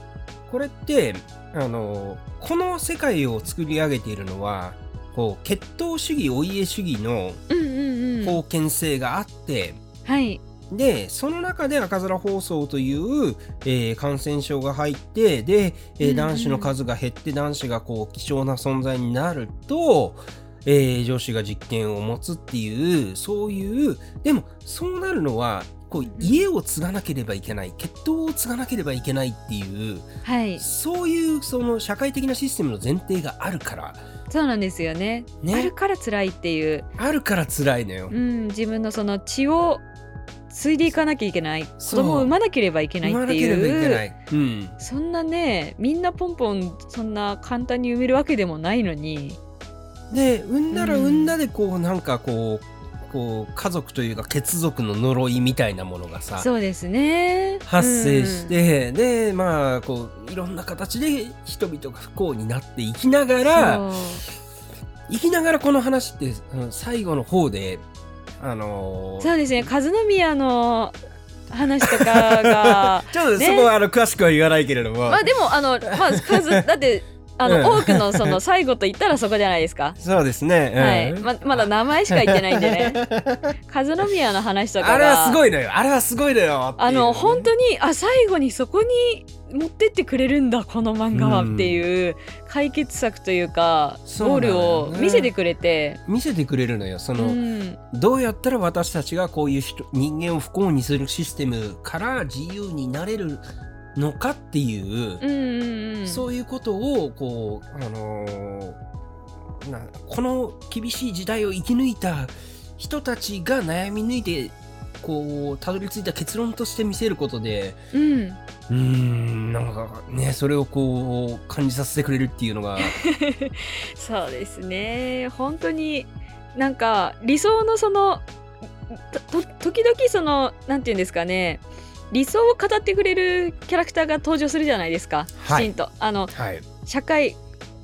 [0.50, 1.14] これって
[1.54, 4.72] あのこの世界を作り上げているのは
[5.14, 8.42] こう血統主義お家主義のうんうんうん。
[8.42, 10.40] 封建性があって、はい
[10.72, 20.14] でその中で赤面疱瘡という、えー感染症が入ってで、えー男子の数が減って男子がこう貴重な存在になると、
[20.66, 30.60] えー女子が実権を持つっていうそういうでもそうなるのはこう家を継がなければいけない血統を継がなければいけないっていうはい。
[30.60, 33.94] そういうその社会的なシステムの前提があるから。
[34.30, 35.24] そうなんですよね。
[35.42, 35.54] ね。
[35.56, 38.08] あるから辛いっていう、あるから辛いのよ。
[38.12, 38.16] う。
[38.16, 39.80] ん、自分のその血を
[40.50, 41.64] 継いでいかなきゃいけない。
[41.64, 42.00] 子そう。
[42.00, 49.36] 供を産まなければいけないって産まなければいうそんなねみんなポンポンそんな簡単に産めるわけでもないのに。
[50.12, 57.58] で産んだらうん産んだでこうなんかこうこう家族というか血族の呪いみたいなものがさそうですね。
[57.64, 63.92] 発生して、でまあこういろんな形で人々が不幸になっていきながうんら
[65.10, 67.80] 生きながらこの話ってあの最後の方で
[68.42, 70.92] あのーそうですね和宮の
[71.50, 72.04] 話とか
[72.42, 73.46] が ちょっとね。
[73.46, 77.02] そこはあの詳しくは言わないけれども、まあでもあのまあ数 だって
[77.38, 77.78] あの、うん。
[77.80, 79.94] 多くのその最後と言ったらそこじゃないですか。
[79.98, 80.82] そうですね、うん。
[80.82, 82.92] はい、ままだ名前しか言ってないんでね。
[83.74, 84.94] 和宮の話とかが。
[84.94, 85.70] あれはすごいのよ。
[85.74, 86.74] あれはすごいのよ。
[86.76, 92.16] あの本当にあ最後にそこに持ってってくれるんだこの漫画はっていう
[92.48, 95.98] 解決策というかゴールをね見せてくれて。
[96.06, 97.78] 見せてくれるのよその、うん。
[97.94, 103.38] どうやったら私たちがこういう人人間を不幸にするシステムから自由になれる
[103.96, 108.90] のかっていう、うんうんうん、そういうことをこう、あのー
[109.68, 112.26] なこの厳しい時代を生き抜いた
[112.78, 114.50] 人たちが悩み抜いて
[115.02, 122.78] こうたどり着いた結論として見せることでうん、うーんなんかねそれをこう感じさせてくれるっていうのが。
[123.96, 125.28] そうですね。
[125.28, 126.06] 本当に
[126.56, 128.20] なんか理想のその
[129.60, 131.60] 時々そのなんていうんですかね。
[132.12, 135.64] 理想を語ってくれるキャラクターが登場するじゃないですか、はい。
[135.64, 135.90] きちんと。
[136.00, 136.60] あのはい。
[136.84, 137.36] 社会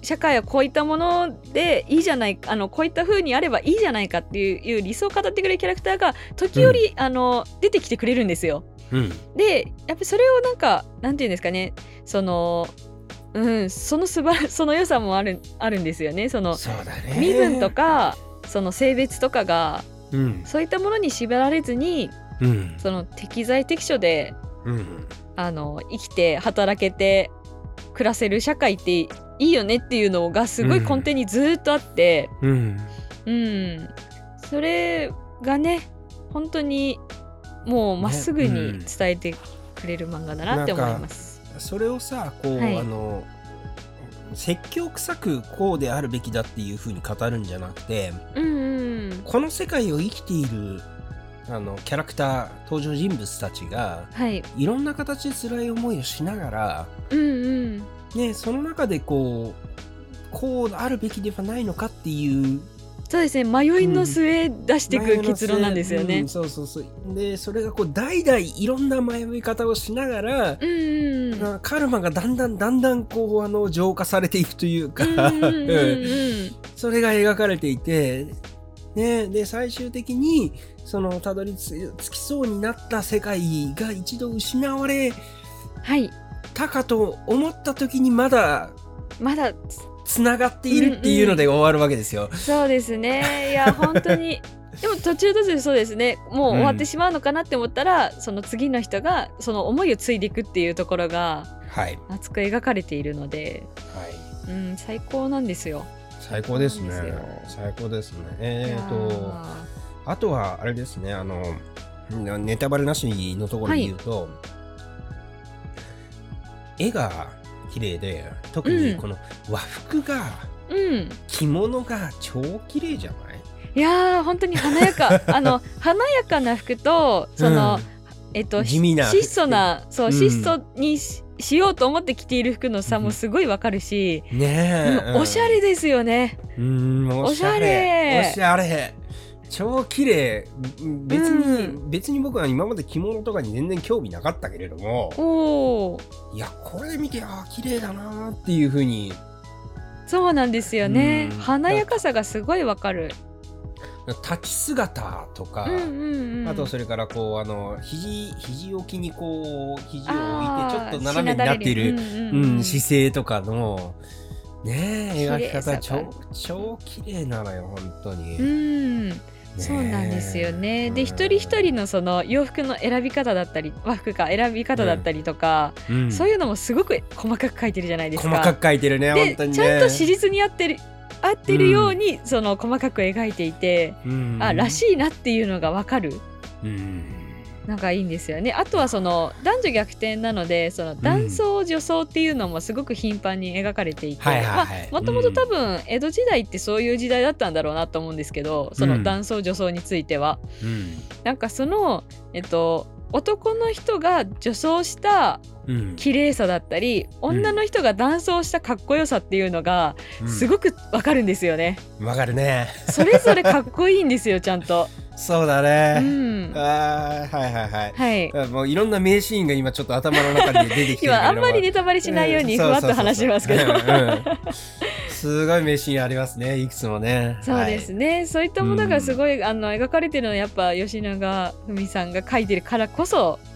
[0.07, 8.63] 社会はこういったものでいいじゃないあのこういった風にあればいいじゃないかっていういう理想を語ってくれるキャラクターが時折、あの出てきてくれるんですよ。
[8.93, 9.37] うん。
[9.37, 11.73] でやっぱりそれをなんかなんていうんですかね。
[12.05, 12.69] その
[13.35, 16.29] うんその素晴らその良さもあるあるんですよね。
[16.29, 16.57] その
[17.19, 18.17] 身分とか
[18.47, 20.43] その性別とかがうん。
[20.47, 22.75] そういったものに縛られずにうん。
[22.79, 25.09] その適材適所でうん。
[25.35, 27.29] あの生きて働けて
[27.93, 32.81] 暮らせる社会っていいよねっていうのがすごい根底にずっとあって、うん。
[33.27, 33.89] うん。
[34.49, 35.81] それがね
[36.33, 36.99] 本当に
[37.67, 38.79] もうまっすぐにねうん。
[38.81, 39.35] 伝えて
[39.75, 41.43] くれる漫画だなって思います。
[41.59, 42.79] それをさこう、はい。
[42.79, 43.25] あの
[44.35, 49.23] 説教臭くこうであるべきだっていうふうに語るんじゃなくてうんうん。
[49.25, 50.81] この世界を生きている
[51.49, 54.43] あのキャラクター登場人物たちがはい。
[54.57, 57.23] いろんな形で辛い思いをしながら、うんう
[57.79, 57.83] ん
[58.17, 59.67] ね、その中でこう
[60.33, 62.61] こうあるべきではないのかっていう。
[63.09, 66.21] そうですね迷いの末出していく結論なんですよね。
[66.21, 66.29] うん。
[66.29, 66.85] そうそうそう。
[67.15, 78.27] でそれがこう代々いろんな迷い方をしながら、うんうんカルマがだんだんだんだんこうあの浄化されていくというか、うんうんうんうん それが描かれていて、
[78.95, 80.53] ね、で最終的に
[80.85, 83.41] そのたどり着きそうになった世界
[83.75, 85.13] が一度失われ
[85.83, 86.11] はい
[86.57, 88.71] たかと思った時にまだ
[89.21, 89.53] まだ。
[90.05, 92.31] つながっているっていうので終わるわけですよ。
[92.33, 93.51] そうですね。
[93.51, 94.41] いや 本当に。
[94.81, 96.17] でも途中途中そうですね。
[96.31, 103.63] もう終わってしまうのかなって思ったら、その次の人がその思いを継いでいくっていうところがはい、熱く描かれているので、
[104.47, 105.85] はい、うん、最高なんですよ。
[106.21, 106.91] 最高ですね。
[107.49, 108.19] 最高ですね。
[108.41, 109.57] えっ、いとや
[110.07, 111.13] あとはあれですね。
[111.13, 111.43] あの
[112.39, 114.29] ネタバレなしのところで言うと、
[116.79, 117.29] 絵が
[117.73, 119.17] 綺麗で特にこの
[119.51, 121.09] 和服が、ーうん。
[121.29, 123.41] 着物が超綺麗じゃない？
[123.77, 125.21] いやー本当に華やか。
[125.33, 127.83] あの華やかな服とその、うん。
[128.35, 130.13] えっと地味な質素なそう、うん。
[130.13, 136.39] 質素にししようと思って着ている服の差もすごいわかるし、ねおしゃれですよね。
[136.57, 138.31] うんおしゃれ。
[138.33, 138.95] おしゃれ
[139.51, 140.49] 超綺麗。
[140.81, 145.99] うん別に、う別に僕は今まで着物とかに全然興味なかったけれども
[146.35, 149.13] いやこれで見てあー綺麗だなーっていうふうに
[150.07, 151.39] そうなんですよね、うん。
[151.39, 153.11] 華やかさがすごいわかる。
[154.07, 162.57] 立ち姿とか、うんうんうん、あとそれからこうあの肘肘置きにこう肘を置いてちょっと斜めになっている、うんうんうん。
[162.57, 163.97] うん、姿勢とかの
[164.65, 168.43] ねえ描き方超超綺麗なのよ本当に、う
[169.13, 169.21] ん
[169.59, 170.91] そうなんですよね。
[170.91, 178.31] で、うん一人一人のその洋服の選び方だったり、和服か選び方だったりとか、うんそういうのもすごく細かく書いてるじゃないですか。
[178.31, 180.77] 細かく描いてるね本で、当にねちゃんと史実に合ってる
[181.23, 186.13] 合ってるように、その細かく描いていて、うんあらしいなっていうのがわかる。
[186.63, 187.05] うん
[187.67, 188.53] なんかいいんですよね。
[188.53, 194.23] あとはその男女逆転なのでその男装女装っていうのもすごく頻繁に描かれていて、
[194.93, 200.95] もともと多分江戸時代ってそういう時代だったんだろうなと思うんですけどその男装女装については、うん。
[201.25, 205.56] なんかそのえっと男の人が女装したうん
[205.97, 211.79] 綺麗さだったり女の人が男装したかっこよさっていうのがすごくわかるんですよね。
[212.01, 212.69] わかるね。
[212.89, 214.89] それぞれかっこいいんですよちゃんと。
[215.17, 218.31] そうだうね、ん、あーはいはいはい。
[218.33, 218.49] はい。
[218.49, 223.65] もういろんな名シーンが今ちょっと頭の中に出てきてる今あんまりネタバレしないようにふわっと話しますけど。
[225.09, 227.39] すごい名シーンありますねいくつもね。
[227.41, 233.56] そうですね、そういったものがすごい、あの描かれてるのはやっぱ吉永文さんが描いてるからこそはいうん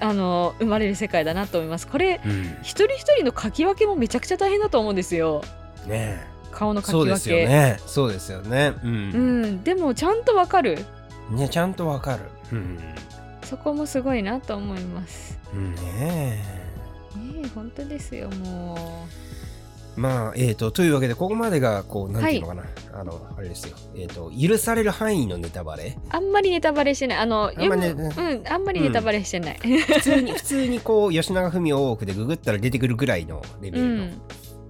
[0.00, 1.86] あの生まれる世界だなと思います。
[1.86, 2.56] これうん。
[2.62, 5.42] 一人一人の描き分けもめちゃくちゃ大変だと思うんですよ。
[5.86, 7.80] ね顔の描きそうですよ分けね。
[7.86, 8.74] そうですよね。
[8.84, 9.44] ううん。
[9.44, 10.78] ん、でもちゃんとわかる。
[11.30, 12.20] ねちゃんとわかる。
[12.52, 12.78] うん。
[13.44, 15.38] そこもすごいなと思います。
[15.54, 15.74] うん。
[15.74, 19.06] ねねえ本当ですよも
[19.96, 23.76] まあえー、とというわけでここまでがこうなんていうのかな、あのあれですよ。
[23.94, 25.98] えっ、と許される範囲のネタバレ。
[25.98, 27.18] うあんまりネタバレしてない。
[27.18, 28.48] あのあんまね読むうん。
[28.48, 34.22] あんまりネタバレしてない、普通に普通にこう吉永文大奥でググったら出てくるぐらいのレベうルの、ん。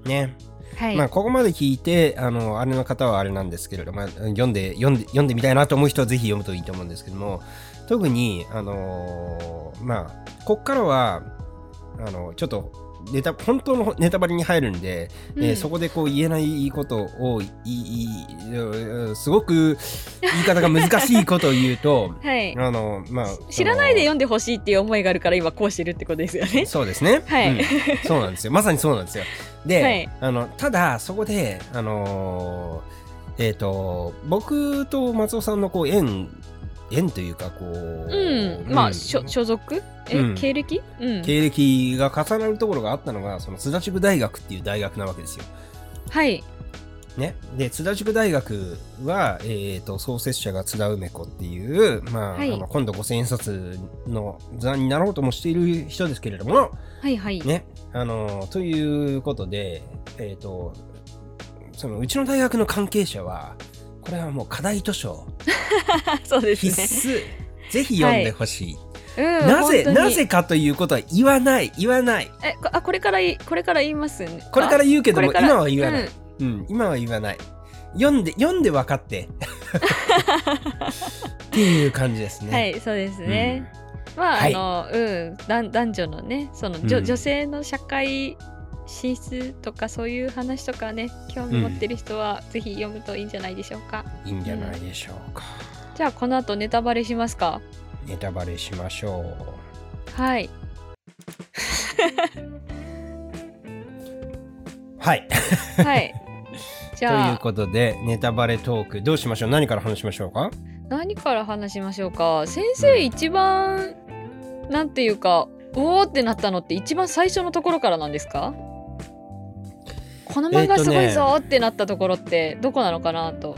[0.05, 0.37] ね。
[0.77, 7.43] はい、まあここまで聞いてあのあれの方はあれなんですけれども、まあ、読んで読んで読んでみたいなと思う人はぜひ読むといいと思うんですけども
[7.89, 11.23] 特にあのーまあこっからは
[12.05, 18.09] あのちょっとネタ本当のネタバレに入るんで、えーうんそこでこう言えないことをいい
[19.15, 19.79] すごく
[20.21, 27.23] 言い方が難しいことを言うと はいあのまあ知らないでよ読んでほしいっていう思いがあるから今こうしてるってことですよね そうですね。
[27.27, 27.59] はいうん
[28.07, 28.53] そうなんですよ。
[28.53, 29.25] まさにそうなんですよ。
[29.67, 33.03] で、はいあのただそこであのー
[33.39, 36.29] えっ、と僕と松尾さんのこう縁
[36.93, 39.83] 縁というかこう、うん、まあ所所属？
[40.09, 40.35] え、うん。
[40.35, 40.83] 経歴？
[41.01, 41.23] うん。
[41.23, 45.45] 経歴が重なるところがあったのがその津田塾大学っていう大学なわけですよ。
[46.11, 46.45] はい。
[47.17, 52.51] ね、で津田塾大学は、えー、と創設者が津田梅子っていう、まあはい。
[52.51, 56.71] あの今度五千円札の座になろうともしている人ですけれども、
[57.03, 57.41] はいはい。
[57.43, 59.83] ね、あのということで、
[60.17, 60.73] えー、と
[61.73, 63.57] そのうちの大学の関係者は
[64.03, 65.27] これはもう課題図書。
[66.25, 66.87] そうです必ね。
[66.87, 68.77] 須、ぜひ読んでほしい、
[69.17, 71.73] うん、なぜなぜかということは言わない。
[71.79, 72.31] 言わない。
[72.43, 74.43] えこあこれからいこれから言いますね。
[74.53, 76.09] これから言うけども今は言わない、
[76.41, 76.47] うん。
[76.47, 77.39] うん、今は言わない。
[77.95, 79.29] 読んで、読んで分かって。
[81.47, 82.53] っていう感じですね。
[82.53, 83.71] はい、そうですね。
[84.17, 84.55] まあ、はい。
[84.55, 87.05] あの、うん、だ男女のね、その、女うん。
[87.05, 88.37] 女性の社会
[88.87, 94.05] 進出とかそういう話とかね、興味持ってる人は、ぜひ読むといいんじゃないでしょうか。
[94.25, 95.43] いいんじゃないでしょうか。
[95.95, 97.61] じゃあ、この後ネタバレしますか？
[98.07, 99.25] ネタバレしましょ
[100.15, 100.47] はい。
[100.47, 100.51] う。
[104.99, 105.29] はい。
[105.85, 106.15] はい。
[106.95, 109.51] じというゃあ、ことで、ネタバレトーク、どうしましょう？
[109.51, 110.51] 何から話しましょうか？
[110.89, 112.45] 何から話しましょうか？
[112.47, 113.95] 先生、一番、
[114.71, 118.53] なんていうか、おおってなったのって一番最初のところからなんですか？
[120.33, 123.57] この漫画すごいぞってなったところってどこなのかなと。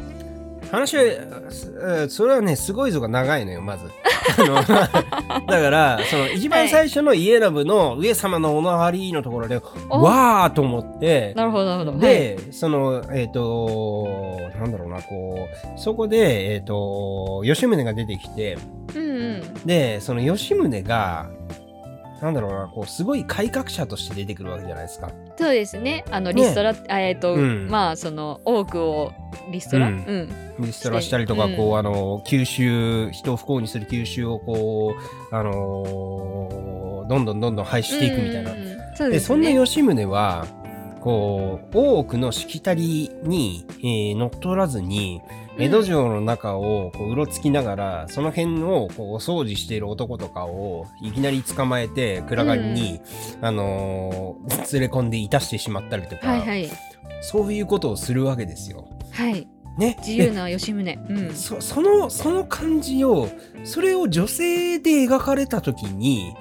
[0.74, 1.04] 話は、
[1.50, 3.86] すそれはね、すごいぞが長いのよ、まず。
[4.36, 9.60] だから、その一番最初の家ラブの上様のおなはりのところで、
[9.90, 11.98] おわーと思って、なるほど、なるほど。
[11.98, 18.60] で、その、えっ、と、なんだろうな、こう、そこで、えっ、と、吉宗が出てきて、は
[18.94, 19.54] い、うんうん。
[19.64, 21.28] で、その吉宗が、
[22.24, 25.10] なんだろうな、こう、すごい改革者として出てくるわけじゃないですか。
[25.36, 26.06] そうですね。
[26.10, 29.12] あのリストラ、あえっ、と、うんまあその多くを
[29.50, 34.94] リストラ、ううんん、リストラしたりとか、うんこう、あの、吸収、人を不幸にする吸収を、こ
[35.30, 38.52] う、あのーどんどんどんどん廃止していくみたいな。
[38.52, 39.20] うんうんうんそうで、ね。
[39.20, 40.46] そんな吉宗は、
[41.02, 45.20] こう、多くのしきたりに、えー乗っ取らずに、
[45.56, 53.00] 江戸城の中をこううろつきながら、その辺をこうお掃除している男とかをいきなり捕まえて暗がりに、
[53.40, 56.70] あのー連れ込んでいたしてしまったりとか、はいはい
[57.20, 58.86] そういうことをするわけですよ。
[59.12, 60.94] はいね、自由な吉宗。
[61.08, 61.34] うんで。
[61.34, 63.28] そそのその感じを
[63.64, 66.34] それを女性で描かれた時に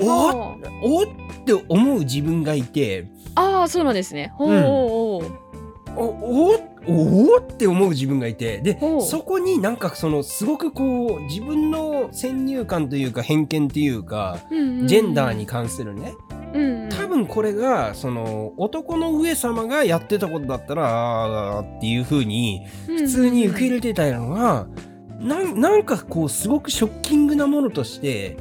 [0.00, 1.06] おっあおっ
[1.44, 4.32] て思う自分がいてあーそうなんですね。
[4.36, 5.48] ほううんほうほう。
[5.96, 14.86] おおおおって思う自分がいてでそこになんかそのすごくこう自分の先入観というか偏見というかうんうんうん。
[14.88, 16.14] ジェンダーに、関するね。
[16.54, 24.66] うんうん、多分これがその男の上様がやってたことだったらあーっていう風に普通に受け入れてたのが、
[25.18, 28.36] なんなんかこうすごくショッキングなものとして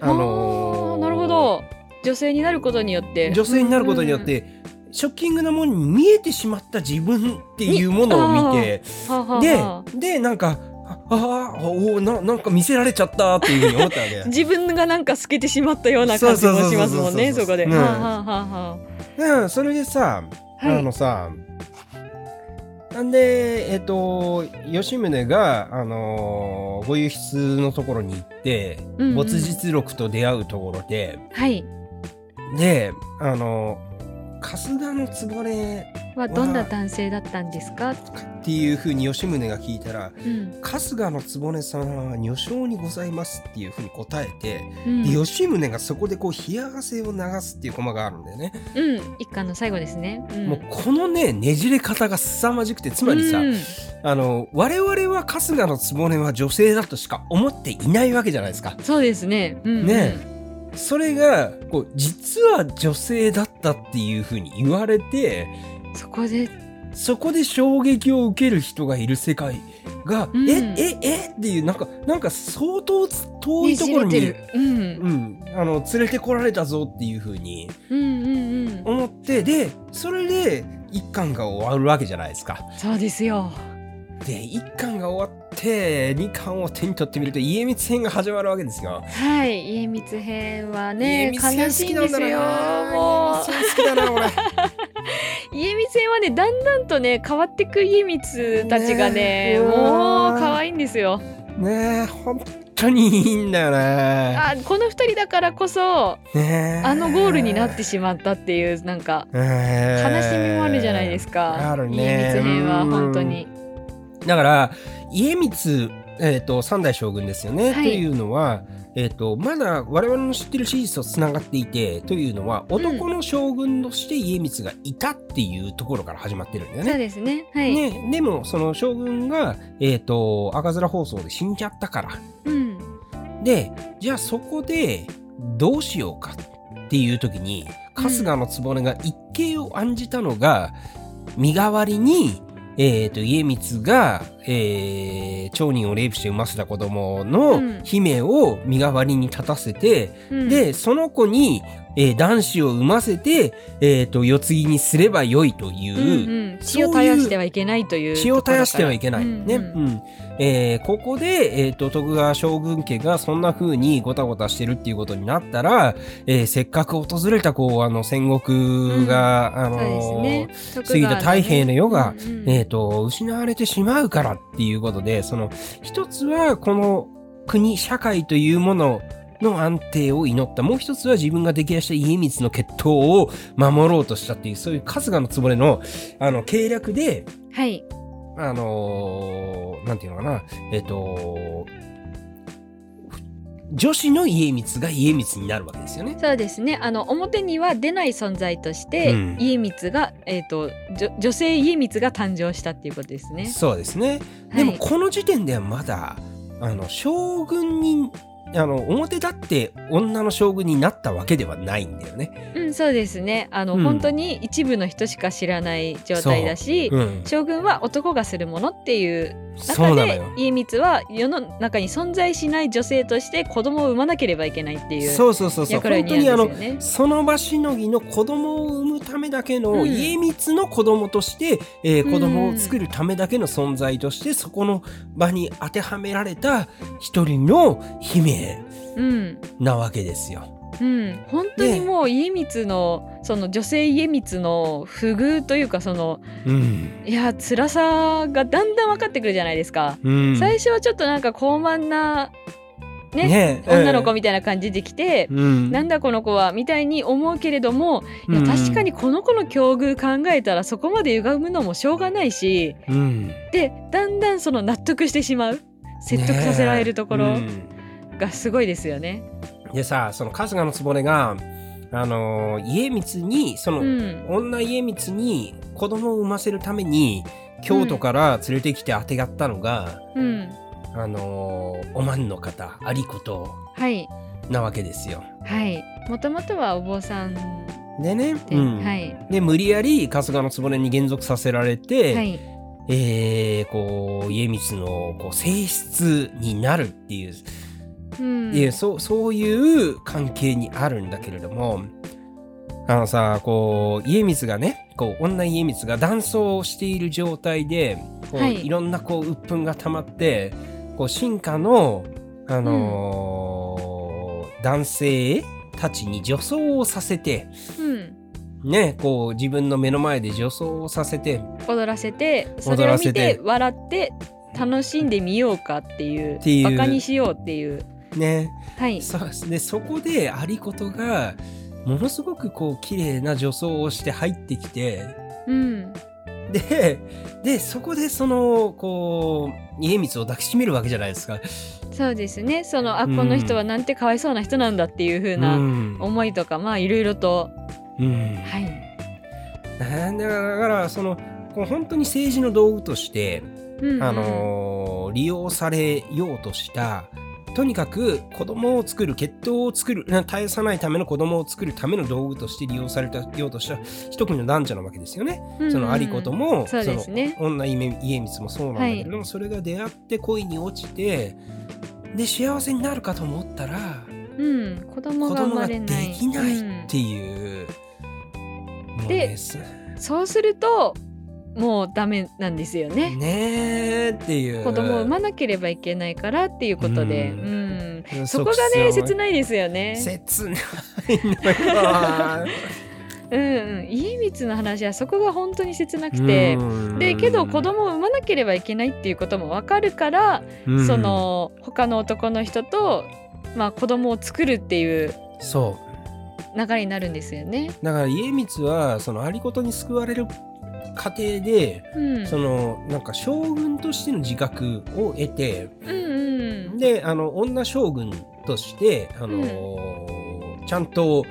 [0.00, 1.62] あのーなるほど。
[2.04, 3.32] 女性になることによって。
[3.32, 4.44] 女性になることによって、
[4.92, 8.82] ショッキングなものに見えてしまった自分っていうものを見て
[9.40, 10.58] ではあでなんか
[11.08, 14.22] ああおななんか見せられちゃったっていうふうに思ったわけ。
[14.28, 17.66] 自分がなんか透けてしまったような感じもしますもんねそこで。
[17.66, 18.78] ねはあは
[19.18, 20.22] あはそれでさ、
[20.60, 20.78] あはい。
[20.78, 21.30] あのさ
[22.92, 29.14] なんでえっ、と吉宗が、あのーご輸出のところに行って、うんうん。
[29.14, 31.64] 没実録と出会うところではい。
[32.58, 33.78] であの
[34.42, 35.44] 春日の局
[36.16, 40.60] はどんな男性だったんですか、っていうふうに吉宗が聞いたらうん。
[40.60, 45.02] 春日の局さんは女性にございますっていうふうに答えて、うん。
[45.04, 50.26] で吉宗がそこでこう冷や汗を流すっていうコマがあるんだよね、うん、一巻の最後ですね。
[50.30, 50.46] うん。
[50.48, 53.54] もうこのねねじれ方が凄まじくてつまりさ、うん。
[54.02, 58.76] あの我々は春日の局は女性だとしか思っていないわけじゃないですか。
[58.82, 59.60] そうですね。
[59.64, 60.32] うんうん、ね
[60.74, 65.46] それがこう実は女性だったっていうふうに言われて
[65.94, 66.48] そこで、
[66.94, 69.60] そこで衝撃を受ける人がいる世界
[70.04, 71.16] が、うんえええ？
[71.28, 74.48] っていうなんかなんか相当遠いところに、ね。
[74.54, 78.82] うん、うん、あの連れてこられたぞっていうふうにうんうんうん。
[78.84, 82.58] 思ってでそれで一巻が終わるわけじゃないですか。
[82.76, 83.52] そうですよ。
[84.22, 89.02] で一巻が終わって二巻を手に取ってみると家光編が始まるわけですよ。
[89.04, 92.38] はい、家光編はね、悲しいんですよ。
[92.92, 94.26] も好きだな俺。
[94.26, 94.28] う、
[95.52, 101.18] 家光編はね、だんだんとね、変わってく家光たちがね、ねえもう可愛いんですよ。
[101.58, 102.40] ねえ本
[102.74, 104.36] 当にいいんだよね。
[104.38, 111.72] あ、この二人だからこそ、ねえあのゴールになってしまったっていう、なんか、悲悲しみもあるじゃないですか。
[111.72, 113.46] あるね家光編は本当に。
[114.26, 114.72] だから
[115.10, 118.62] 家光、えー、と三代将軍ですよね、はいというのは
[118.94, 126.90] えっ、と、まだ我々の知ってる史実とつながっていて、というのは、男の将軍として家光がいたっていうところから始まってるんだよね。
[126.90, 127.46] そうですね。
[127.54, 127.74] はい。
[127.74, 132.10] ね、でも、その将軍が、えっ、と、赤面放送で死んじゃったから。
[132.44, 132.78] うん。
[133.44, 135.06] で、じゃあそこで、
[135.56, 140.74] どうしようかっていう時に、春日の局が一計を案じたのが、
[141.38, 142.42] 身代わりに、
[142.78, 147.80] えっ、と、家光が、えー、町人をレイプして産ませた子供うのん。
[147.84, 151.62] 姫を身代わりに立たせて、うん、で、その子に、
[151.94, 159.24] えー男子を産ませて、えっ、と、世継ぎにすればよいという、うんうん、血を絶やしてはいけないという血を絶やしてはいけない。
[159.24, 159.56] うんね。
[159.56, 159.84] ううん。
[159.86, 160.02] ん。
[160.38, 165.94] えーここで、えっ、と、徳川将軍家がそんな風にごたごたしてるっていうことになったら、
[166.26, 170.84] えーせっかく訪れた、こう、あの、戦国が、あのそうですね。
[170.86, 172.48] 過ぎた太平の世が、うんうん。
[172.48, 175.50] えっ、と、失われてしまうからっていうことで、その、
[175.82, 177.08] 一つは、この
[177.46, 179.00] 国、社会というもの
[179.40, 180.62] の安定を祈った。
[180.62, 185.82] もう一つは自分が出来合いした家光の血統を守ろうとしたっていう、そういう春日の局の、
[186.18, 187.84] あの、計略で、はい
[188.38, 191.66] あのーなんていうのかな、えっ、と、
[193.72, 196.16] 女子の家光が家光になるわけですよね。
[196.20, 203.46] そうですねあの表には出ない存在として、うん家光が、えー、とじょ女性家光が誕生したっていうことですね。
[203.46, 204.20] そうですね。
[204.50, 206.16] はいでもこの時点ではまだ、
[206.60, 208.10] あの、将軍に、
[208.54, 212.52] あの、表立って女の将軍になったわけではないんだよね。
[212.54, 217.22] うん、そうですねあの、うん本当に一部の人しか知らない状態だし、うん。
[217.24, 220.20] 将軍は男がするものっていう中で。
[220.36, 225.80] 家光は世の中に存在しない女性として子供を産まなければいけないっていうそうそうそうそう。
[225.80, 226.50] 本当にあの。
[226.80, 234.82] その場しのぎの子供を産むためだけの、うん家光の子供として、えーうん子供を作るためだけの存在として、そこの
[235.16, 236.68] 場に当てはめられた
[237.00, 238.62] 一人の姫
[238.96, 240.61] うんなわけですよ。
[240.80, 247.02] うん、本当にもう家光のその女性家光の不遇というかそのうん。
[247.04, 249.98] いや辛さがだんだん分かってくるじゃないですか。
[250.02, 252.30] うん、最初はちょっとなんか高慢な、
[253.14, 265.60] ねね女の子みたいな感じで来て、うん、なんだこの子はみたいに思うけれども、いやうん確かにこの子の境遇考えたらそこまで歪むのもしょうがないしうん、でだんだんその納得してしまう
[266.00, 267.48] 説得させられるところね
[268.18, 269.22] がすごいですよね。
[269.26, 269.31] うん
[269.74, 271.36] でさその春日の局が
[271.92, 277.24] あのー家光にその、うん女家光に子供を産ませるために
[277.62, 280.48] 京都から連れてきてあてがったのが、うん
[280.94, 283.18] あのーおまんの方有子
[283.76, 284.08] はい
[284.50, 285.22] なわけですよ。
[285.44, 285.82] はい。
[286.08, 287.34] もともとはお坊さん
[288.02, 289.26] でね、で、うんはい。
[289.30, 292.40] で無理やり春日の局に減属させられて、はい。
[292.88, 294.86] えーこう家光の
[295.20, 297.34] こう性質になるっていう
[298.18, 298.54] うん。
[298.54, 301.82] いやそうそういう関係にあるんだけれども
[302.88, 307.98] あのさこう家光がねこう女家光が男装している状態で
[308.30, 310.52] こう、はいい、ろんなこう鬱憤が溜まって
[310.96, 312.04] こう進化の、
[312.48, 313.82] あのー
[314.62, 315.44] 男性
[315.76, 317.48] たちに女装をさせて
[317.78, 318.16] うん。
[318.64, 324.12] ねこう自分の目の前で女装をさせて踊らせて、そ踊れを見て笑って
[324.56, 327.84] 楽しんでみようかっていう、っていうバカにしようっていう。
[328.16, 329.02] ねはい。
[329.02, 331.34] そでそこで有子が
[331.84, 335.04] ものすごくこう綺麗な女装をして入ってきて
[335.46, 335.92] うん。
[336.52, 336.98] で
[337.42, 341.40] でそこでそのこう家光を抱きしめるわけじゃないですか。
[341.92, 342.64] そうですね。
[342.64, 347.50] その、あ、うんこの人はなんてかわいそうな人なんだっていう風うなん思いとか、まあいろいろと。
[347.98, 349.78] うんはい。
[349.78, 351.16] なんだからその
[351.54, 353.42] こう本当に政治の道具として、
[353.80, 354.02] うん、うん。
[354.02, 354.82] あのー
[355.12, 357.04] 利用されようとした
[357.54, 363.78] とにかく子供を作る血統を作るな絶やさないための子供を作るための道具として利用されたようとした
[364.10, 365.42] 一組の男女なわけですよね。
[365.58, 371.36] うんうんその有子とも、そねその女家家光もそうなんだけれども、それが出会って恋に落ちて
[372.16, 374.04] で幸せになるかと思ったら
[374.38, 374.86] うん。
[374.94, 376.12] 子供が生まれない。
[376.12, 377.66] きないうんっていう、
[378.98, 379.58] もうでです
[379.96, 380.94] そうすると、
[381.56, 383.14] もうダメなんですよね。
[383.16, 384.64] ねーっていう。
[384.64, 388.04] 子供を産まなければいけないからっていうことで、ううん。
[388.18, 388.26] うん。
[388.26, 389.96] そこがね即切ないですよね。
[389.96, 390.58] 切ない。
[393.30, 396.58] うんうん、家光の話はそこが本当に切なくて、
[396.98, 400.86] でけど子供を産まなければいけないっていうこともわかるから、うん。
[400.86, 403.04] その他の男の人と、
[403.56, 405.92] まあ、子供を作るっていうそう。
[406.58, 407.70] 流れになるんですよね。
[407.82, 410.26] だから家光はその有事に救われる
[410.94, 416.78] 過程で、うん、そのなんか将軍としての自覚を得てうんうん。
[416.78, 418.10] であの女将軍
[418.46, 420.22] として、あのー
[420.66, 421.24] ちゃんと,、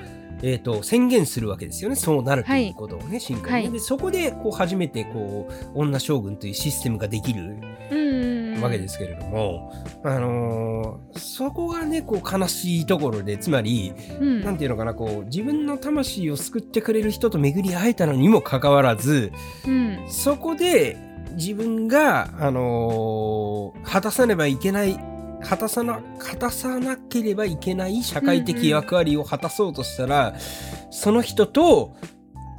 [0.43, 1.95] えー、と宣言するわけですよね。
[1.95, 3.62] そうなるということをね、進化にね。
[3.64, 3.72] はい。
[3.72, 7.55] でそこでこう初めてこう女将軍というシステムができる。
[7.91, 8.31] うん
[8.62, 14.43] わけですけれども、あのーそこがねこう悲しいところでつまりうん。
[14.43, 19.32] なんていうのかなこう自分の魂を救ってくれる人と巡り会えたのにもかかわらず
[19.68, 20.05] うん。
[20.07, 20.97] そこで
[21.34, 24.99] 自分が、あのー果たさねばいけない
[25.43, 30.36] 果たさな果たさなければいけない社会的役割を果たそうとしたら、
[30.91, 31.95] その人と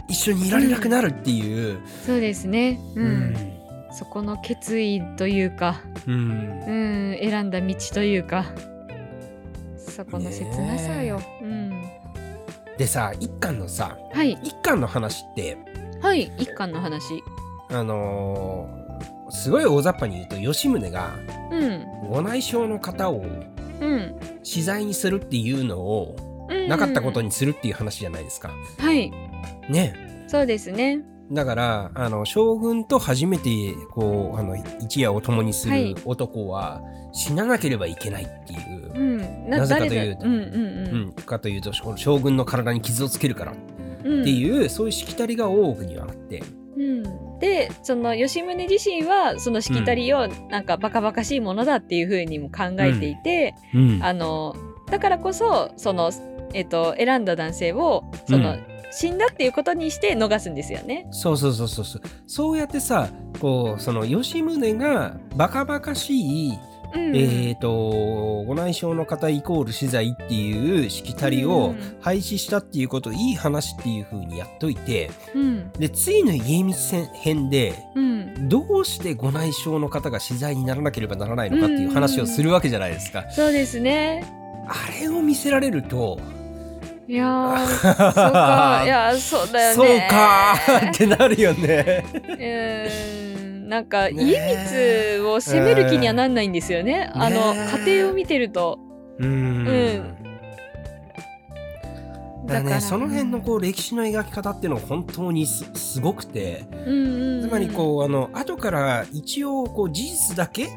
[0.09, 1.78] 一緒にいられなくなるっていう。
[2.05, 3.05] そうですね、うん。
[3.05, 3.51] うん
[3.93, 6.14] そこの決意というか、うん。
[6.66, 8.47] うん、選んだ道というか
[9.76, 11.82] そこの切なさよ、うん、
[12.78, 14.32] でさ一巻のさはい。
[14.43, 15.59] 一巻の話って
[16.01, 17.22] はい一巻の話。
[17.70, 18.82] あのー
[19.34, 21.14] すごい大雑把に言うと吉宗が
[21.51, 21.86] うん。
[22.11, 23.24] ご内証の方を
[23.80, 24.14] うん。
[24.43, 26.16] 死罪にするっていうのを
[26.49, 26.68] うん。
[26.68, 28.51] なかったことにするっていう話じゃないですか。
[28.78, 29.11] はい。
[29.68, 29.95] ね。
[30.28, 31.01] そうですね
[31.33, 35.97] だからあの将軍と初めてこうあの一夜を共にするはい。
[36.05, 39.51] 男は死ななければいけないっていうう、ん。
[39.51, 40.22] なぜかというと。
[40.22, 43.55] 誰だうんうんかというとこの将軍の体に傷をつけるからっ
[44.05, 44.12] うん。
[44.18, 46.43] うんていう、そういうしきたりが大奥にはあって、
[46.76, 54.01] うん、でその吉宗自身はそのしきたりをなんかバカバカしいものだっていうふうにも考えていて、うん。
[54.03, 54.55] あの
[54.91, 56.11] だからこそその、
[56.53, 61.09] えっと選んだ男性をその、うん死んだっていうことにして逃すんですよね。
[61.11, 63.09] そうそうそうそうそうそうやってさ
[63.40, 66.59] こうその吉宗がバカバカしい、
[66.95, 83.30] うんえー、とご内証の方イコール死罪っていうしきたりをうん廃止したっていうこといい話っていう風にやっといてうんで次の家光編でうん、どうしてご内証の方が死罪にならなければならないのかっていう話をするわけじゃないですか。
[83.30, 84.24] そうですね。
[84.68, 86.18] あれを見せられると
[87.09, 87.66] いやー
[88.12, 90.07] そうかいやそうだよそうね。
[90.11, 92.05] かーってなるよね。
[93.36, 97.11] うんなんかね家光を責める気にはなんないんですよね。
[97.14, 98.78] あのね家庭を見てると。
[99.18, 100.16] うーんうん
[102.46, 110.68] だからねその辺のこう歴史の描き方っていうのは本当にすすごくてうんうんうんつまりこうあの後から一応こう事実だけ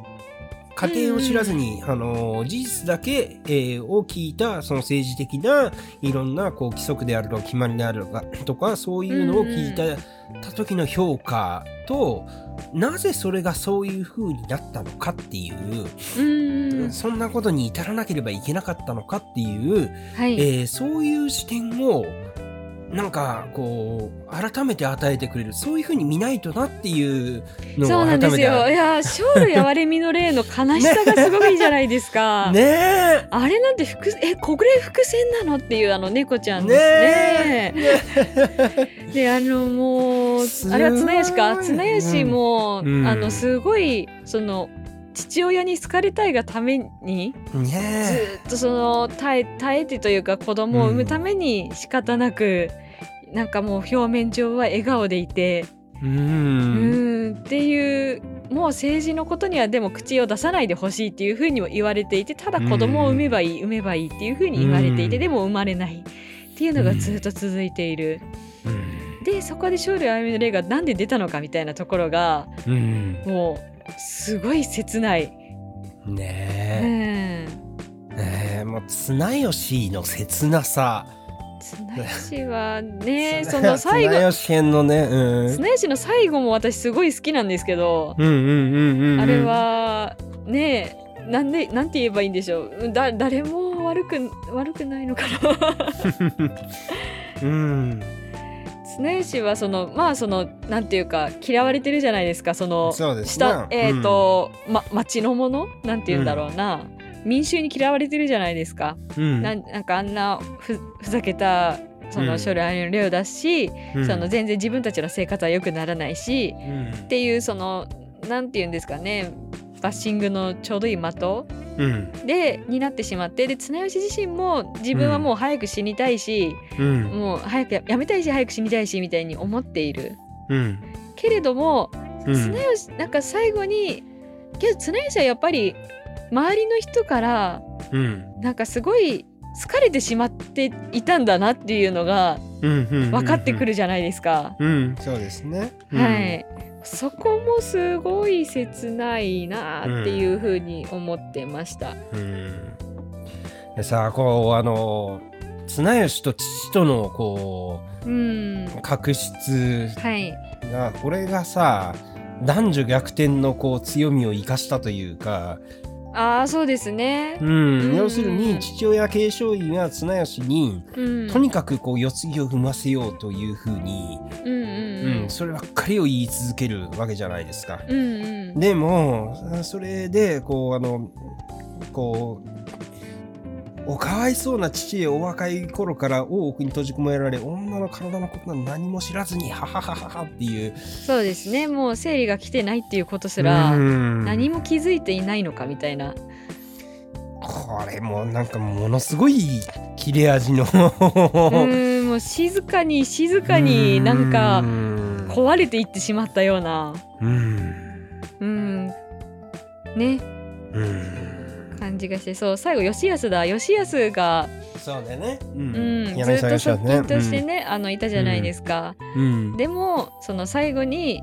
[0.76, 5.72] 過程を知らずに、あの事実だけ、えーを聞いたその政治的な
[6.02, 9.96] いろんなこう規則であるとか決まりであるとか とかそういうのを聞いた,、
[10.42, 12.26] た時の評価と
[12.74, 22.06] なぜそれがそういう風になったのかっていう、うそんなことに至らなければいけなかったのかっていう、はい、えーそういう視点を
[22.96, 27.44] なんかこう改めて与えてくれるそういうふうに見ないとなっていう
[27.78, 28.70] のそうを改めてなんですよ。
[28.70, 32.52] いや、生類憐れみの霊の悲しさがすごくいいじゃないですか。
[32.54, 33.28] ねえ。
[33.30, 37.74] あれなんて伏えこれ伏線なのっていうあの猫ちゃんねですえ。
[37.74, 39.14] ね。
[39.14, 41.58] であのもうあれは綱吉か。
[41.58, 44.70] 綱吉も、うんあのすごいその
[45.14, 52.70] 父親に好かれたいがためにずねっとその耐え耐えてというか子供を産むために仕方なく、
[53.36, 55.44] なんかもう表面上は笑顔でいて。
[55.44, 55.66] え
[56.02, 57.32] ううん。
[57.34, 65.22] んっていうもう政治のことにはでも口を出さないでほしいっていうふうにも言われていてただ子供を産めばいい、産めばいいっていうふうに言われていて、うん。
[65.22, 65.98] でも生まれない。
[65.98, 68.22] っていうのがずっと続いている。
[69.26, 73.18] でそこで勝利あゆみの霊がなんで出たのかみたいなところがうん。
[73.26, 75.34] もうすごい切ない。
[76.08, 76.24] うね
[76.82, 78.14] ん。
[78.14, 81.06] えねえもう綱吉の切なさ
[81.66, 85.56] 綱吉はね 綱その最後綱吉編のねうん。
[85.56, 89.20] 綱吉の最後も私すごい好きなんですけど、うんうんうんうんうん。
[89.20, 92.92] あれはねえなんでなんて言えばいいんでしょう。
[92.94, 96.50] だ誰も悪く悪くないのかな。
[97.42, 98.04] うん。
[98.96, 102.54] 綱吉はそのまあそのなんていうか嫌われてるじゃないですか。
[102.54, 105.68] そのそうですね下えっ、と、ま町のもの？
[105.84, 106.86] なんて言うんだろうな、
[107.26, 109.42] 民衆に嫌われてるじゃないですか、うん。
[109.42, 111.80] なんなんかあんなふふざけた
[112.12, 112.28] そうん。
[112.28, 114.06] の将来の例を出すし、うん。
[114.06, 116.90] その全然自分たちの生活は良くならないしうん。
[116.94, 117.88] っていうその
[118.30, 119.32] なんて言うんですかね
[119.82, 121.46] バッシングのちょうどいい的
[121.78, 122.12] うん。
[122.26, 127.04] でになってしまってで綱吉自身も自分はもう早く死にたいし、うん。
[127.06, 130.18] もう早くややめたいし早く死にたいしみたいに思っている。
[130.50, 130.80] うん。
[131.16, 131.90] けれども
[132.26, 132.34] うん。
[132.36, 134.04] 綱吉なんか最後に
[134.60, 135.76] けど綱吉はやっぱり
[136.32, 137.62] 周りの人から
[137.92, 138.26] うん。
[138.42, 139.26] なんかすごい
[139.62, 144.56] 好かれてしまっていたんだなっていうのが分かってくるるじゃないですか。
[144.60, 144.96] うん。
[145.00, 145.72] そうですね。
[145.92, 146.02] うん。
[146.02, 146.46] はい。
[146.84, 151.96] そこもすごい切ないなっていうふうに思ってました。
[152.12, 152.74] うん。
[153.76, 155.20] でさこうあの
[155.68, 158.66] 綱吉と父とのこうん。
[158.66, 160.34] う確執はい。
[160.72, 161.96] がこれがさ
[162.44, 165.58] 男女逆転のこう強みを生かしたというか、
[166.16, 167.38] ああそうですね。
[167.42, 167.50] うん。
[167.50, 167.96] うん。
[167.96, 171.30] 要するに父親継承医が綱吉にうん。
[171.30, 175.24] とにかくこう世継ぎを踏ませようというふうに、うんうん。
[175.24, 177.82] うんそればっかりを言い続けるわけじゃないですか。
[177.88, 178.60] うんうん。
[178.60, 181.10] でもそれでこうあの
[181.92, 182.65] こう
[183.88, 190.78] おかわいそうな父へお若い頃から大奥に閉じ込められ女の体のことは何も知らずにハハハハハっていう。
[190.78, 191.68] そうですね。
[191.68, 194.26] もう生理が来てないっていうことすらうん。
[194.26, 196.16] 何も気づいていないのかみたいな。
[197.42, 199.62] これもなんかものすごい
[199.96, 200.64] 切れ味の。
[200.64, 206.94] うーんもう静かに静かになんかうん壊れていってしまったような。
[207.22, 207.76] うん。
[208.40, 208.88] うん。
[209.96, 210.20] ね。
[210.74, 211.35] うん
[211.86, 213.46] 感じがしてそう最後吉安だ。
[213.46, 215.40] 吉安が、そうだよね。
[215.56, 219.58] ううん、ず柳っと側近としてね、あのいたじゃないですか、うん。
[219.58, 221.22] でもその最後に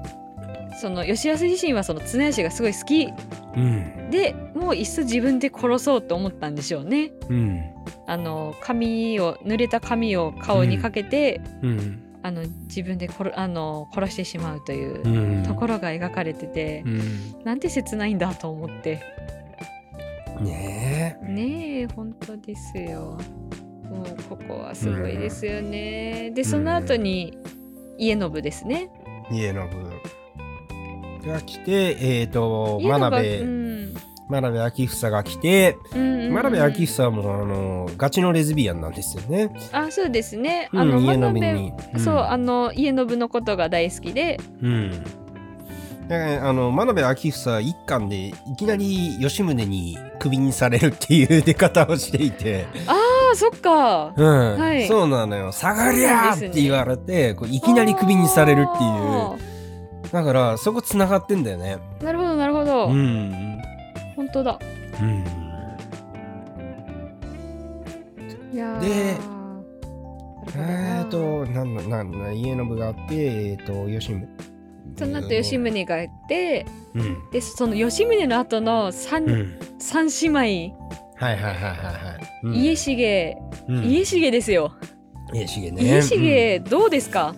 [0.81, 3.09] その吉安自身はその綱吉がすごい好き。
[3.57, 4.11] うん。
[4.11, 7.11] でもういっそ自分で殺そうと思ったんでしょうね。
[7.29, 7.61] うん。
[8.07, 12.03] あの髪を濡れた髪を顔にかけて、うん。
[12.23, 15.43] あの自分で殺あの殺してしまうといううん。
[15.43, 17.45] ところが描かれててう、ん。
[17.45, 19.03] なんて切ないんだと思って
[20.41, 23.19] ねねえ本当ですよ。
[23.91, 27.37] もうここはすごいですよね、でその後に
[27.99, 28.91] 家信ですね。
[29.31, 29.69] え家信。
[31.27, 33.95] が来てえっ、と家信が真鍋、うん。
[34.29, 36.33] 真鍋昭房が来て、うんうんうん。
[36.33, 39.51] 真鍋昭房もあのガチのレズビアンなんですよね。
[39.73, 40.69] あそうですね。
[40.73, 41.73] うんあの、家真鍋信に。
[41.99, 44.41] そうあの家信のことが大好きで。
[44.63, 45.05] うん。
[46.09, 52.95] だからあの真鍋昭房一巻でいきなり吉宗にクビにされるっていう出方をしていて、あ
[53.33, 54.13] あそっか。
[54.17, 54.59] うん。
[54.59, 54.87] はい。
[54.87, 58.91] そうなのよ「下がりゃ!」って言われてこういきなりクビにされるっていう。
[58.91, 59.37] あ
[60.13, 61.79] だからそこつながってんだよね。
[62.01, 63.59] ーなるほどなるほど、うん。
[64.15, 64.59] 本当だ。
[65.01, 65.25] うん。
[68.81, 69.17] で
[70.55, 74.52] えーと、なんだ、なんだ、家の部があって、えーと、吉宗。
[74.97, 77.31] その後吉宗がいてうん。
[77.31, 79.59] でその吉宗の後の三,、うん。
[79.79, 80.27] 三姉
[80.69, 80.77] 妹、
[81.17, 82.41] はいはいはいはいはい。
[82.45, 83.37] うん家重
[83.69, 84.73] うん家重ですよ、
[85.33, 85.83] 家重ね。
[85.83, 87.35] 家重どうですか、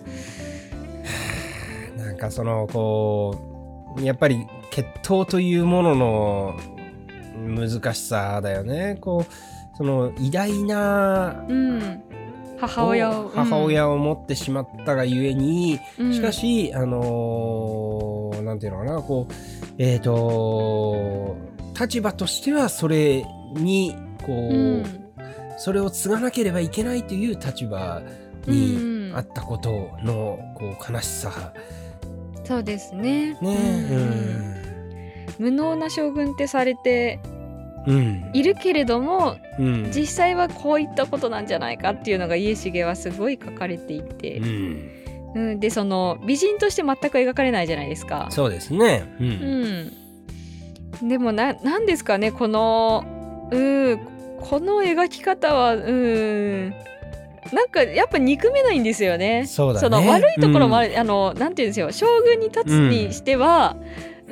[1.95, 6.55] う んなんかその、こう、やっぱり血統というものの
[7.37, 8.97] 難しさだよね。
[8.99, 12.03] こう、その偉大なうん、
[12.57, 19.33] 母親を母親を持ってしまったがゆえに、うんしかし、あのーなんていうのかな、こう、
[19.77, 21.35] えっ、と、
[21.79, 23.95] 立場としてはそれに、
[24.25, 25.01] こう、うん
[25.57, 28.01] それを継がなければいけないという立場
[28.45, 29.69] うんにあったこと
[30.03, 31.53] の、こう、悲しさ。
[32.43, 33.87] そうですねね
[35.39, 37.31] うん無能な将軍ってされてうん。
[37.31, 37.34] うん。
[38.33, 39.91] いるけれどもうん。
[39.91, 44.89] 実際はこういったことなんじゃないかっていうのが家重はすごい書かれていてう、ん。
[45.35, 48.27] うん、でその美人として全く描かれないじゃないですか。
[48.29, 49.03] そうですね。
[49.19, 49.23] う。
[49.23, 53.05] うんん、でもななんですかねこの
[53.51, 53.57] う
[53.95, 53.99] ん
[54.39, 56.73] この描き方はうん
[57.53, 59.45] なんかやっぱ憎めないんですよね。
[59.45, 63.75] そねの悪いところもある、あのなんていうんですよ将軍に立つにしては、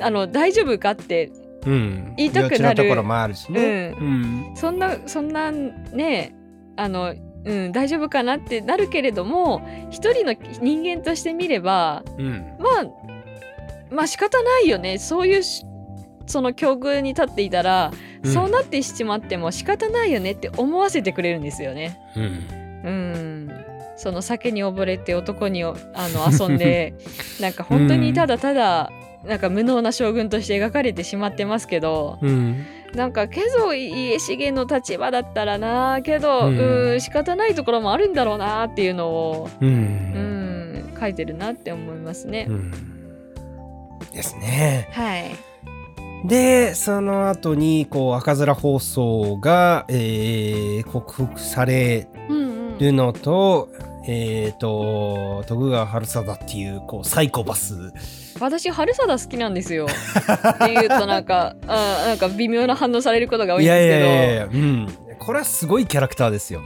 [0.00, 1.30] あの大丈夫かって
[1.66, 2.14] うん。
[2.16, 3.94] 言いたくなるところもあるしね。
[3.98, 4.52] ううん。
[4.54, 6.34] そんなそんなね
[6.76, 12.44] あの、うん、大丈夫かなってなるけれども一人の人間として見ればうん。
[12.58, 15.64] まあまあ仕方ないよねそういうし
[16.26, 21.98] その境遇に立っていたら、うんそうなってしまっても仕方ないよねって思わせてくれるんですよね。
[22.16, 22.24] うん。
[22.84, 23.64] うん
[23.96, 26.94] その酒に溺れて男におあの遊んで
[27.40, 28.90] なんか本当にただただ、
[29.26, 32.64] なんか無能な将軍として描かれてしまってますけど、うん。
[32.94, 39.66] なんかけど家重の立場だったらなけど、ううんん、仕方ないところもあるんだろうなっていうのを、う。
[39.66, 39.74] うん
[40.94, 42.46] ん、書いてるなって思いますね。
[42.48, 42.94] うん
[44.12, 44.88] ですね。
[44.92, 45.36] はい。
[46.26, 52.40] で、その後に、こう、赤面放送が、えー克服されうんう
[52.76, 52.78] ん。
[52.78, 53.68] るのと、
[54.06, 57.92] えっ、と、徳川春貞っていう、こう、サイコパス。
[58.40, 59.86] 私春貞好きなんですよ。
[59.86, 64.06] っていうとなんか あなんか微妙な反応されることが多いんですけど。
[64.06, 64.88] やいやいや、うん。
[65.18, 66.60] これはすごいキャラクターですよ。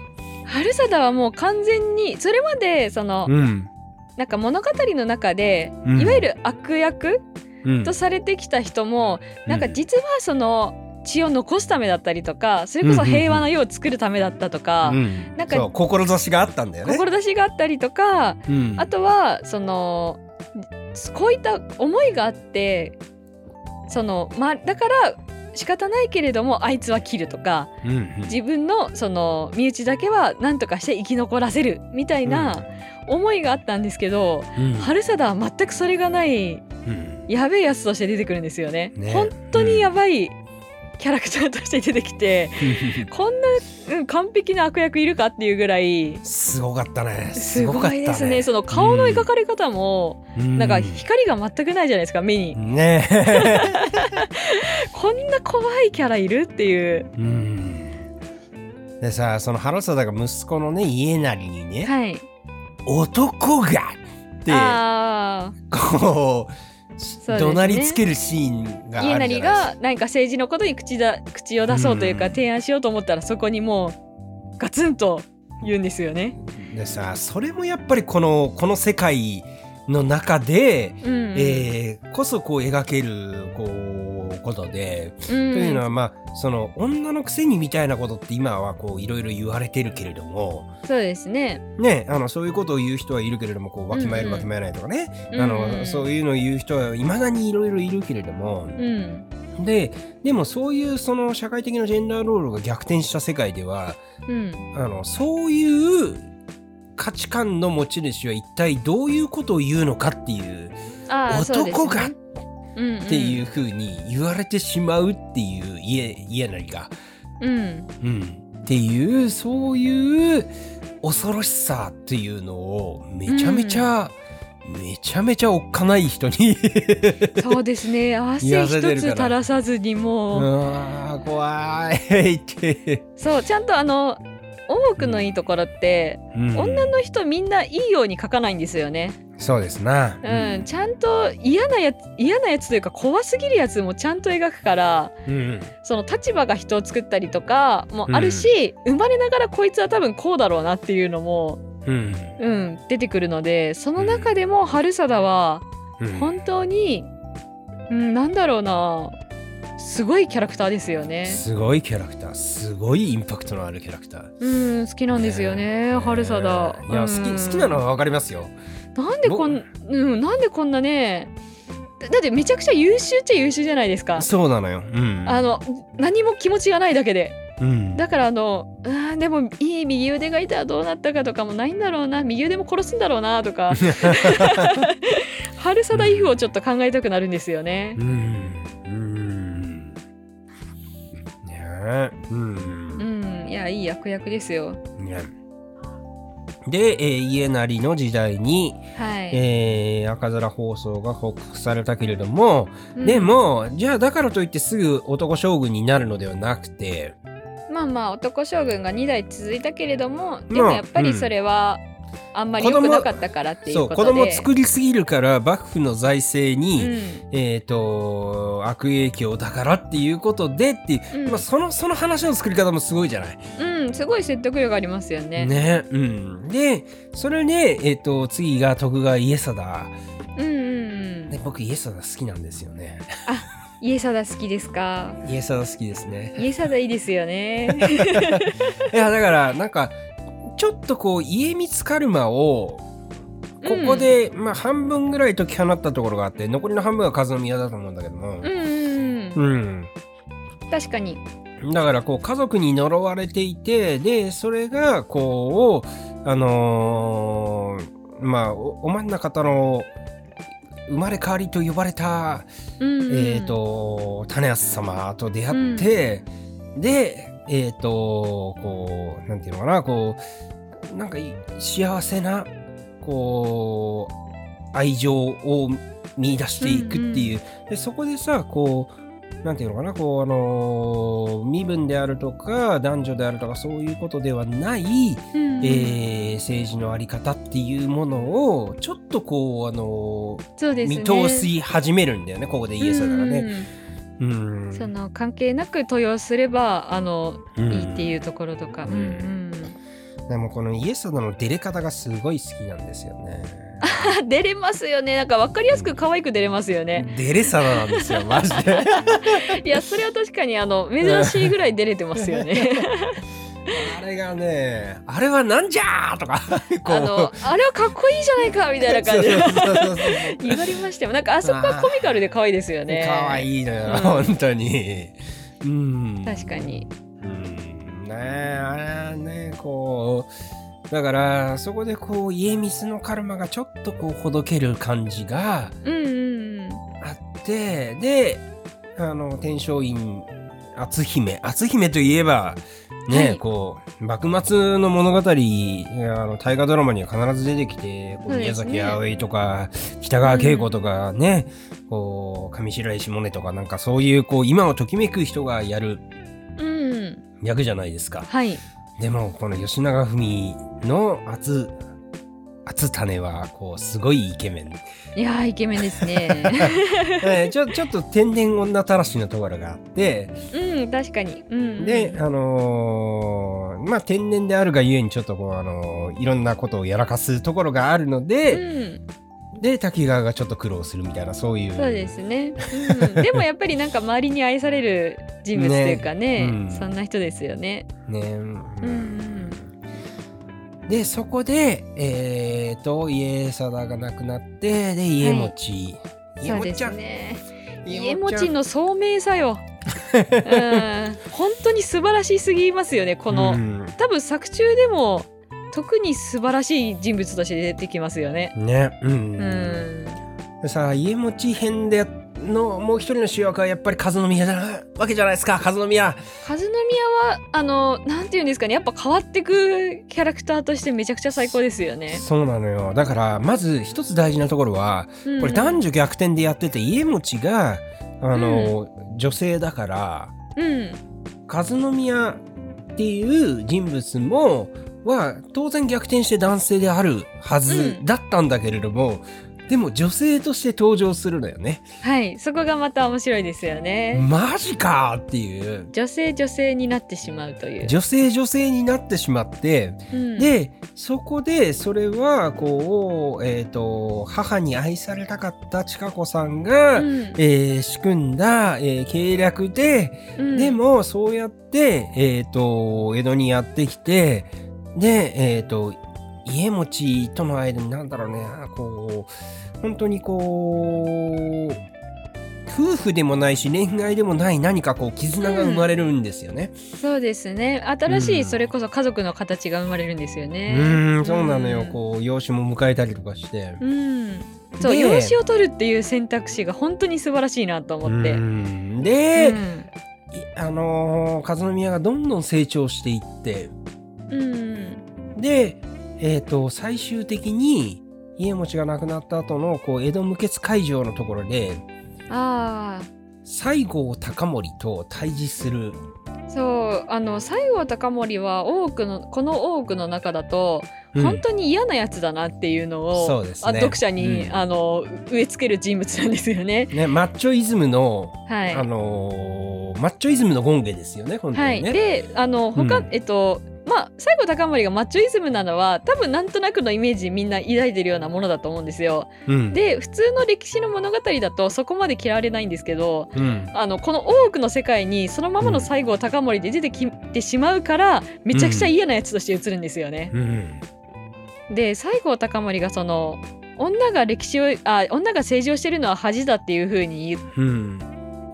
[0.46, 3.68] 春貞はもう完全にそれまでその、うん。
[4.16, 7.20] なんか物語の中で、うんいわゆる悪役
[7.64, 16.96] うんとされてきた人も、なんか実はその血を残すためだったりとかそれこそ平和な世を作るためだったとか、うんなんかそう志があったんだよね。
[16.96, 20.18] 志があったりとかうんあとはその
[21.14, 22.98] こういった思いがあって
[23.88, 25.14] その、まあ、だから
[25.54, 28.14] 仕方ないけれどもあいつは切るとかうんうん。
[28.22, 32.64] 自分のその身内だけは何とかして生き残らせるみたいな
[33.08, 34.74] 思いがあったんですけど、うん。
[34.74, 36.56] 春貞は全くそれがないう
[36.90, 37.24] ん。
[37.28, 38.92] やべえやつとして出てくるんですよね。
[38.96, 39.12] ね。
[39.12, 40.30] 本当にやばい
[40.98, 42.50] キャラクターとして出てきて、
[43.10, 43.48] こんな、
[43.98, 47.32] うん、完璧な悪役いるかっていうぐらいすごかったね。
[47.34, 48.42] すごいですね。
[48.42, 52.56] その顔の描かれ方も、うんなんか光が全くないじゃないですか目に。
[52.56, 53.08] ね
[54.92, 57.06] こんな怖いキャラいるっていう。
[57.16, 57.74] うん
[59.00, 62.20] でさその原貞が息子のね家成にねはい。
[62.86, 64.52] 「男が!」って。
[65.70, 66.67] こう
[67.26, 72.30] 怒鳴りつけるシーンがあるじ家ゃないです成が何か政治のことに口だ口を出そうというか、うん。
[72.32, 73.88] 提案しようと思ったらそこにも
[74.54, 75.22] うガツンと
[75.64, 76.38] 言うんですよね。
[76.74, 79.44] でさそれもやっぱりこのこの世界
[79.88, 91.60] の中で、うんうんえーこそこう描けるこうことで、うんというのはまあその女のくせにみたいなことって今はこういろいろ言われてるけれどもそうですね。
[91.78, 99.24] ねあのそういうことを言う人はいるけれどもこうわきまえるわきまえないとかね、うんあのそういうのを言う人はいまだにいろいろいるけれども、うん。
[99.64, 103.94] ででもそういうその社会的なジェンダーロールが逆転した世界では
[104.28, 104.52] うん。
[104.76, 106.37] あのそういう
[106.98, 110.70] 価値観の持ち主は一体どういうことを言うのかっていう。
[111.08, 112.10] 男がっ
[112.76, 116.88] うんうんていうふうに言われてしまうっていう家家なりが、
[117.40, 117.88] うん。
[118.04, 120.46] うん、っていうそういう
[121.02, 124.08] 恐ろしさっていうのをめちゃめちゃ、
[124.68, 126.56] めちゃめちゃおっかない人に
[127.42, 128.16] そうですね。
[128.16, 129.98] 汗一つ垂らさずにう。
[129.98, 134.16] もう、わー怖いって、そうちゃんとあの
[134.68, 136.58] 多くのいいところって、うん。
[136.58, 139.12] 女の人みんないいように描かないんですよね。
[139.38, 152.16] そうですな、うん、ちゃんと嫌なやつ嫌なやつというか怖すぎるやつもちゃんと描くからうんその立場が人を作ったりとかもあるし、生まれながらこいつは多分こうだろうなっていうのも、うん。
[152.40, 155.62] うん、出てくるのでその中でも春貞は
[156.00, 156.18] うん。
[156.18, 157.04] 本当に、
[157.90, 159.10] うん、なんだろうな
[159.78, 161.26] すごいキャラクターですよね。
[161.26, 166.78] すごいキャラクターすごいインパクトのあるキャラクターうん、好きなんですよね、春貞。
[166.90, 168.48] いや、うん好き好きなのはわかりますよ
[168.96, 171.28] なんでこん、うん、なんでこんなね。
[172.00, 174.20] だだってめちゃくちゃ優秀っちゃ優秀じゃないですか。
[174.22, 175.60] そうなのようんあの
[175.96, 177.32] 何も気持ちがないだけで。
[177.60, 183.74] うんだからあのあーでもいい右腕がいたらどうなったかとかもないんだろうな右腕も殺すんだろうなとか
[185.56, 188.04] 春貞イフをちょっと考えたくなるんですよねう。
[188.04, 188.57] ん
[191.88, 192.56] えうん。
[192.98, 193.48] うん。
[193.48, 194.72] いやいい悪役ですよ。
[194.98, 195.22] ね。
[196.66, 199.30] で、えー家成の時代に、はい。
[199.32, 203.06] えー赤面放送が報告されたけれども、うん。
[203.06, 207.14] でもじゃあだからといってすぐ男将軍になるのではなくて。
[207.72, 211.78] まあまあ男将軍が2代続いたけれどもでまあもやっぱりそれは
[212.34, 214.10] あんまり良くなかったからっていうことで。
[214.10, 223.38] 子供作りすぎるから幕府の財政に、うんえっ、と悪影響だからっていうことでっていう、うんまあ、そのその話の作り方もすごいじゃない？
[223.60, 225.46] うん、すごい説得力ありますよね。
[225.46, 226.84] ねうん、で
[227.14, 229.86] それで、えー、と次が徳川家貞
[230.38, 230.54] うんうんう
[231.26, 231.30] ん。
[231.30, 232.98] で僕家貞好きなんですよね。
[233.80, 235.12] 家貞好きですか？
[235.28, 236.34] 家貞好きですね。
[236.38, 237.68] 家貞いいですよね。
[238.92, 239.90] いやだからなんか
[240.58, 242.78] ちょっとこう家光カルマを
[243.66, 248.38] ここで、まあ半分ぐらい解き放ったところがあって残りの半分は和宮だと思うんだけども。
[248.38, 249.52] うん、うんうん。
[249.52, 249.88] うん、
[250.70, 251.18] 確かに。
[251.72, 259.82] だからこう家族に呪われていてでそれがこうあのーまあおお真ん中方の
[260.88, 262.44] 生まれ変わりと呼ばれた、
[262.80, 266.24] うんうん、えっ、と種安様と出会って、
[266.78, 270.47] でえっ、とこうなんていうのかなこう
[270.96, 272.44] なんかい幸せな
[273.00, 274.08] こ
[274.72, 275.70] う愛情を
[276.16, 288.18] 見出していくっていう、でそこでさこうなんていうのかなこうあのー身分であるとか男女であるとかそういうことではない、うんうん、えー政治のあり方っていうもの
[288.64, 290.86] をちょっとこうあのーね。
[290.86, 293.38] 見通し始めるんだよねここでイエスだからね。
[293.40, 293.78] うん
[294.20, 294.24] う
[294.70, 298.84] んその関係なく登用すればあの、うんいいっていうところとか。
[298.84, 299.67] うんうん。
[300.28, 303.42] でもこのイエスの出れ方がすごい好きなんですよね。
[304.28, 305.16] 出れますよね。
[305.16, 307.06] なんか分かりやすく可愛く出れますよね。
[307.16, 308.84] デレサラなんですよマジで。
[309.64, 312.70] いやそれは確かにあの珍しいぐらい出れてますよね。
[314.02, 316.40] あれがねあれはなんじゃーとか
[316.84, 319.28] あのあれはかっこいいじゃないかみたいな感じ。
[319.28, 319.36] で
[320.42, 321.12] 言われましたよ。
[321.12, 323.06] なんかあそこはコミカルで可愛いですよね。
[323.08, 325.08] 可愛いのよ、うん本当に。
[325.62, 326.22] うん。
[326.26, 326.86] 確かに。
[327.22, 327.57] うん
[328.08, 328.14] ね。
[328.18, 330.26] えあれはねこ
[330.86, 336.72] うだからそこでこう家光のカルマがちょっとこうほどける感じがうんうんうん
[337.04, 338.38] あってで
[338.96, 340.22] あの天璋院
[340.76, 342.54] 篤姫篤姫といえば
[343.08, 343.38] ね、はい。
[343.38, 349.70] こう幕末の物語あの大河ドラマには必ず出てきてこう宮崎あおいとか
[350.02, 351.46] 北川景子とかね、
[351.88, 356.17] こう上白石萌音とかなんかそういうこう今をときめく人がやるうん
[357.42, 358.22] 役じゃないですか。
[358.28, 358.58] はい。
[359.00, 361.70] でもこの吉永文の厚
[362.64, 364.72] 厚種はこうすごいイケメン、
[365.18, 366.42] いやーイケメンですね。
[367.24, 370.28] えーちょちょっと天然女たらしのところがあって。
[370.52, 371.42] うん確かに。
[371.48, 371.60] うん。
[371.60, 379.00] うんであのーまあ天然であるがゆえにちょっとこうあのーいろんなことをやらかすところがあるのうで、ん
[379.60, 381.74] で滝川がちょっと苦労するみたいなそういう。
[381.74, 382.52] そうですね、
[383.16, 386.70] うん、でもやっぱりなんか周りに愛される人物というかねねうん。
[386.70, 387.86] そんな人ですよね。
[388.08, 389.50] ね、うんうん。
[390.88, 395.96] でそこでえっ、と家貞が亡くなってで家持ち、
[396.42, 396.96] 家そうです持ちゃん。
[396.96, 397.36] ね
[397.86, 399.58] 家家持持ちの聡明さよ。
[400.12, 401.16] うん。
[401.32, 403.86] 本当に素晴らしすぎますよねこの、うん。
[403.96, 405.24] 多分作中でも
[405.72, 408.52] 特に素晴らしい人物として出てきますよね。
[408.56, 408.98] ね。
[409.02, 410.06] うん、うん。
[410.62, 412.04] でさ家持ち編で
[412.44, 414.80] のもう一人の主役はやっぱり和宮な。
[414.96, 416.16] わけじゃないですか和宮。
[416.48, 418.74] 和宮はあのなんていうんですかね。
[418.74, 422.16] やっぱ変わってくキャラクターとしてめちゃくちゃ最高ですよね。
[422.18, 422.92] そうなのよ。
[422.94, 425.06] だからまず一つ大事なところは
[425.40, 427.78] これ男女逆転でやってて家持ちが
[428.20, 430.92] あの、女性だからうん。
[431.50, 431.62] 和
[431.92, 432.36] 宮
[432.92, 434.68] っていう人物も
[435.08, 439.20] は当然逆転して男性であるはずうんだったんだけれども、
[439.68, 441.82] でも女性として登場するのよね。
[442.00, 444.18] はいそこがまた面白いですよね。
[444.28, 447.86] マジかっていう女性女性になってしまうという。
[447.86, 464.67] 女性女性になってしまってうん、でそこでそれはこう、えー、と母に愛されたかった千佳子さんが、うんえー仕組んだ、えー計略で、うんでもそうやって、えー、と江戸にやってきて
[464.98, 465.94] で、えー、と
[466.44, 468.46] 家持ちとの間になんだろうね。
[468.76, 469.26] こ
[469.76, 471.04] う本当にこ
[471.70, 471.98] う
[472.70, 476.70] 夫婦でもないし恋愛でもない何かこう絆が生まれるんですよね。
[477.00, 477.82] そうですね。
[477.84, 478.38] 新しうん。
[478.38, 480.76] いそれこそ家族の形が生まれるんですようね。
[480.78, 481.24] ーん。
[481.24, 483.74] そうなのよ、うんこう養子も迎えたりとかして。
[483.80, 484.40] うん。
[484.80, 488.32] そうで養子を取るっていう選択肢が本当に素晴らしいなと思って。
[488.32, 489.02] うん。
[489.02, 489.56] で、うん。
[489.56, 489.60] い
[490.56, 493.70] あのー和宮がどんどん成長していって。
[494.30, 494.67] うん
[495.38, 495.80] で、
[496.18, 498.02] えー、と最終的に
[498.36, 501.76] 家持ちが亡くなった後のこう江戸無血会場のところで
[502.30, 505.92] ああ西郷隆盛と対峙する。
[506.48, 510.82] そうあの西郷隆盛は多くのこの多くの中だと、
[511.14, 511.22] うん。
[511.22, 513.70] 本当に嫌なやつだなっていうのをそうですね。
[513.70, 514.54] あ読者に、うん。
[514.54, 516.86] あの植え付ける人物なんですよね。
[516.86, 519.68] ね、マッチョイズムの、はい、あのー
[519.98, 521.92] マッチョイズムの権下ですよね本当はい、にね。
[521.92, 523.08] であの他、うん。
[523.10, 529.28] えっとまあ西郷隆盛がマッチョイズムなのは多分なんとなくのイメージみんな抱いてるようなものだと思うんですよ。
[529.46, 540.30] うんで普通の歴史の物語だとそこまで嫌われないんですけどうんあのこの多くの世界にそのままの西郷隆盛で出てきてしまうからめちゃくちゃ嫌なやつとして映るんですよね。
[540.34, 540.80] うん
[541.70, 543.38] で西郷隆盛がその
[543.76, 547.98] 女が歴史をあ女が政治をしてるのは恥だっていう風に言ううん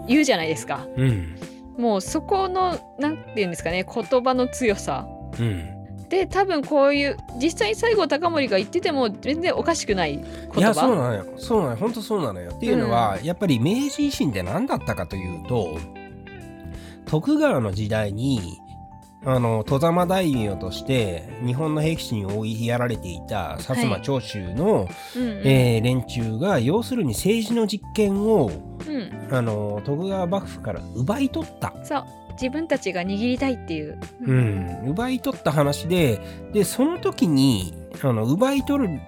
[0.06, 0.86] 言うじゃないですか。
[0.96, 1.34] うん
[1.78, 5.08] もうそこのなんて言うんですかね言葉の強さ
[5.38, 6.08] うん。
[6.08, 10.60] で多分こういう実際に西郷隆盛が言ってても全然おかしくない言葉。
[10.60, 11.26] いやそうなのよ。
[11.38, 11.76] そうなのよ。
[11.76, 12.52] 本当そうなのよ。
[12.54, 15.78] っていうのは、やっぱり明治維新って何だったかというと
[17.06, 18.60] 徳川の時代に
[19.24, 25.42] あの戸様大名として日本の兵士に追いやられていた薩摩長州の、うんうん。
[25.44, 28.50] えー連中が要するに政治の実権を
[28.86, 29.28] うん。
[29.32, 32.04] あの徳川幕府から奪い取った、そう
[32.40, 36.20] 自分たちが握りたいっていう、うん、奪い取った話で
[36.52, 39.00] でその時にあの奪い取る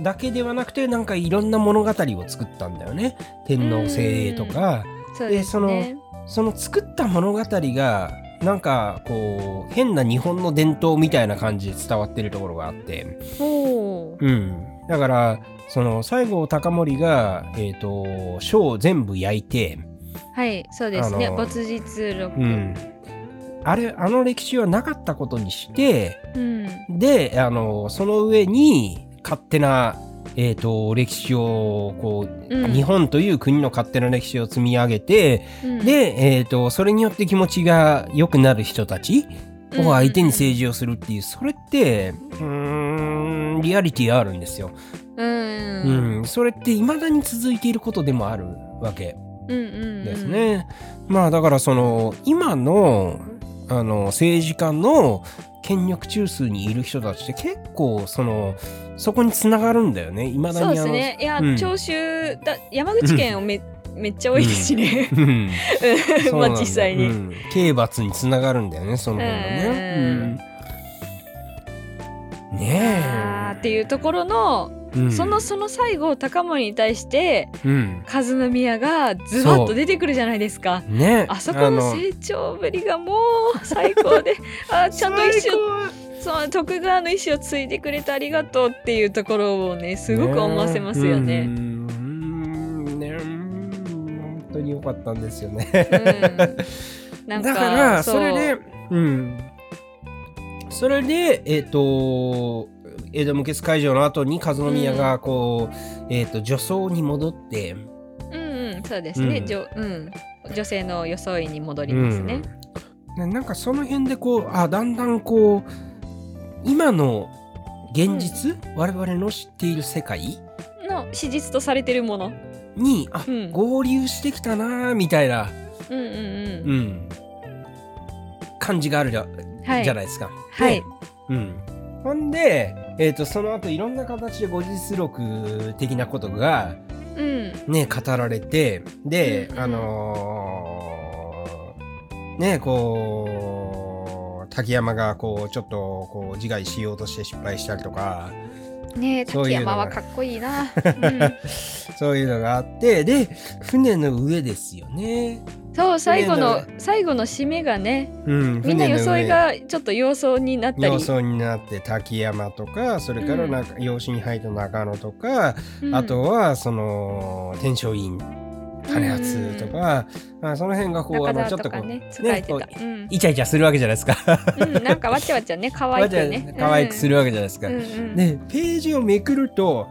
[0.00, 3.16] だけではなくてなんかいろんな物語を作ったんだよね。
[3.46, 4.84] 天皇制とか。
[5.16, 5.96] そうですね。
[6.26, 8.12] その作った物語が
[8.42, 14.26] なんかこう変な日本の伝統みたいな感じで伝わってるところがあって、う。
[14.30, 19.78] ん、だからその西郷隆盛が、えー、と書を全部焼いて、
[20.38, 21.28] はいそうですね。
[21.30, 22.40] 没実録。
[22.40, 22.72] うん、
[23.64, 26.98] あれあの歴史はなかったことにしてうん。
[27.00, 29.96] であのその上に勝手な、
[30.36, 32.72] えー、と歴史をこう、うん。
[32.72, 35.84] 日本という国の勝手な歴史を積み上げて、うん。
[35.84, 39.26] で、えー、とそれによって気持ちが良くなる人たち
[39.76, 44.70] を相手に政治をするっていうそれってうーんリアリティあるんですよ。
[45.16, 46.18] うん。
[46.18, 48.46] うん、それって未だに続いていることでもある
[48.80, 49.16] わけ。
[49.16, 50.68] うんうんですね。
[51.08, 53.20] まあだからその今の
[53.68, 55.24] あの政治家の
[55.62, 58.54] 権力中枢にいる人たちって結構その
[58.96, 60.30] そこにつながるんだよね。
[60.30, 61.18] 未だそうにあのですね。
[61.20, 61.56] いや、うん。
[61.56, 63.60] 長州だ山口県をめ,、
[63.94, 65.50] めっちゃ多いですしね、うん。
[66.24, 67.34] そうまあ実際に、うん。
[67.52, 70.38] 刑罰につながるんだよねその辺がね。
[72.52, 72.58] うん。
[72.58, 75.12] ねあーっていうところの、え、うん。
[75.12, 78.04] そのその西郷隆盛に対してうん。
[78.12, 80.80] 和宮がズバッと出てくるじゃないですか。
[80.80, 81.26] ね。
[81.28, 83.16] あそこの成長ぶりがも
[83.54, 84.36] う最高で
[84.70, 85.52] あちゃんと一緒
[86.20, 91.40] その徳川の意思を継いでくれてありがとうっていうところをねすごく思わせますよね。
[91.40, 92.98] うーん。
[92.98, 93.70] ねうん。
[94.20, 95.68] 本当に良かったんですよね。
[95.72, 97.28] うん。
[97.28, 98.58] なんかだからそれで、
[98.90, 99.38] うん、
[100.70, 102.68] それでえっ、と
[103.12, 108.40] 江戸無血開城の後に和宮がこう、えっ、と女装に戻って、うん
[108.76, 110.10] うんそうですね、うんじょうん、
[110.54, 112.34] 女性の装いに戻りますね。
[112.34, 115.70] うんねなんかその辺でこうあだんだんこう
[116.64, 117.28] 今の
[117.92, 120.38] 現実、我々の知っている世界？
[120.88, 122.32] の史実とされてるもの。
[122.76, 125.50] にあ、うん合流してきたなーみたいな、
[125.90, 126.08] うんうんう。
[126.08, 127.08] うんん、
[128.60, 129.26] 感じがあるじゃ,、
[129.64, 129.84] はい。
[129.84, 130.30] じゃないですか。
[130.52, 130.84] はいで。
[131.30, 131.54] うん、
[132.02, 136.76] ほんで、えー、とその後いろんな形で後日録的なことが、
[137.16, 137.52] うん。
[137.66, 140.38] ね、語られてで、うんあのー
[142.38, 143.26] ねこ
[144.46, 148.30] う滝山がこうちょっとこう自害しようとして失敗したりとか
[148.96, 150.62] ねえ滝山はかっこいいな。
[150.62, 151.32] うん
[151.98, 153.28] そういうのがあってで
[153.60, 155.40] 船の上ですよね。
[155.78, 161.00] そう最後の船最後の締めがねうん、みんな装いがちょっと様相になったり様。
[161.00, 168.18] 相になって滝山とかそれからうんなんか養子に入った中野とか、うんあとはその天正院
[168.88, 170.06] 種厚とか、
[170.42, 172.10] あその辺がこうあ中のちょっとこう、ね
[172.48, 172.68] こた。
[172.80, 174.16] うんイチャイチャするわけじゃないですか。
[174.58, 176.54] うんなんかわちゃわちゃね可愛くね。
[176.58, 177.68] 可愛くするわけじゃないですか。
[177.68, 179.88] うんうんでページをめくると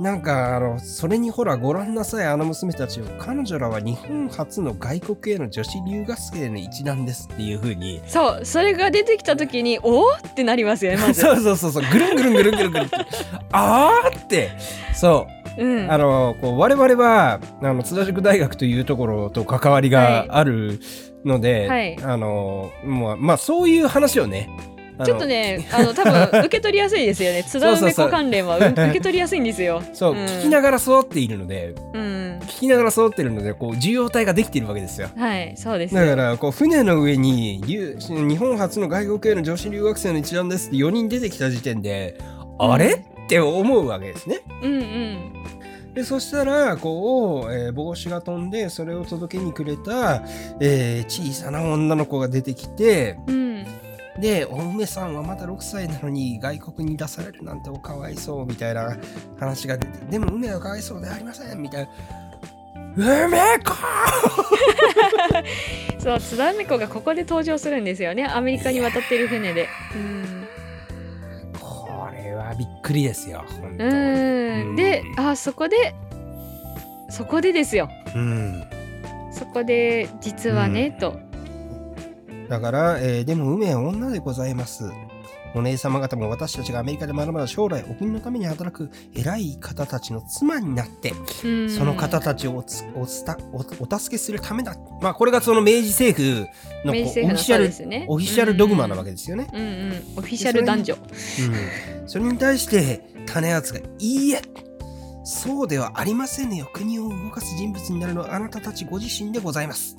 [0.00, 11.20] なんかあのそれにほらご覧なさいあの娘たちを彼女らは日本初の外国への女子留学生の一団ですっていう風にそうそれが出てきた時に おおってなりますよねまず。
[11.22, 12.96] そうそうそうそうぐるんぐるんぐるんぐるんぐるんって
[13.52, 14.50] あーって
[14.94, 15.26] そ
[15.58, 20.80] ううんあのこう我々はあの津田塾大学というところと関わりがある
[21.24, 24.48] ので、はいあのもうまあそういう話をね
[25.04, 29.82] ちょっとねあの多分受け取りやすいですよね 津田梅子関連はう受け取りやすいんですよ。
[29.92, 35.08] そう、うん聞きながら育っているのでうん聞きながら育っているのでこう受容体ができているわけですよ。
[35.16, 35.94] はいそうです。
[35.94, 42.16] だからこう船の上に留日本初の外国への女子留学生の一覧ですって4人出てきた時点で、
[42.60, 42.88] うんあれ？
[42.92, 44.40] って思うわけですね。
[44.62, 45.32] うんうん
[45.94, 50.22] でそしたらこう、えー帽子が飛んでそれを届けにくれた、
[50.60, 53.66] えー小さな女の子が出てきてうん
[54.20, 58.96] でお梅さんはまだ6歳なのに外国に出されるなんておかわいそうみたいな
[59.38, 61.90] 話が出てでも梅はかわいそうではありませんみたいな。
[62.96, 63.28] 梅
[63.64, 63.72] 子
[66.02, 69.68] そう津田梅子がここで登場するんですよねアメリカに渡ってる船で。
[69.94, 70.46] うん
[71.60, 73.44] これはびっくりですよ。
[73.60, 73.88] 本当う
[74.72, 75.94] んであそこで
[77.10, 78.64] そこでですようん、
[79.32, 81.29] そこで実はね、と。
[82.50, 84.90] だから、えーでも梅は女でございます。
[85.54, 91.12] お姉様方も私たちがアメリカでまだまだ将来お国のために働く偉い方たちの妻になって、
[91.44, 91.70] うん。
[91.70, 94.74] その方たちをおつおつたおお助けするためだ。
[95.00, 96.48] まあこれがその明治政府
[96.84, 98.04] のオフィシャルね。
[98.08, 99.48] オフィシャルドグマなわけですよね。
[99.52, 100.94] うんうん、オフィシャル男女。
[100.94, 104.42] うん、それに対して種厚が「いいえ。
[105.22, 106.68] そうではありませんよ。
[106.72, 109.96] 国を動かす人物になるのはあなたたちご自身でございます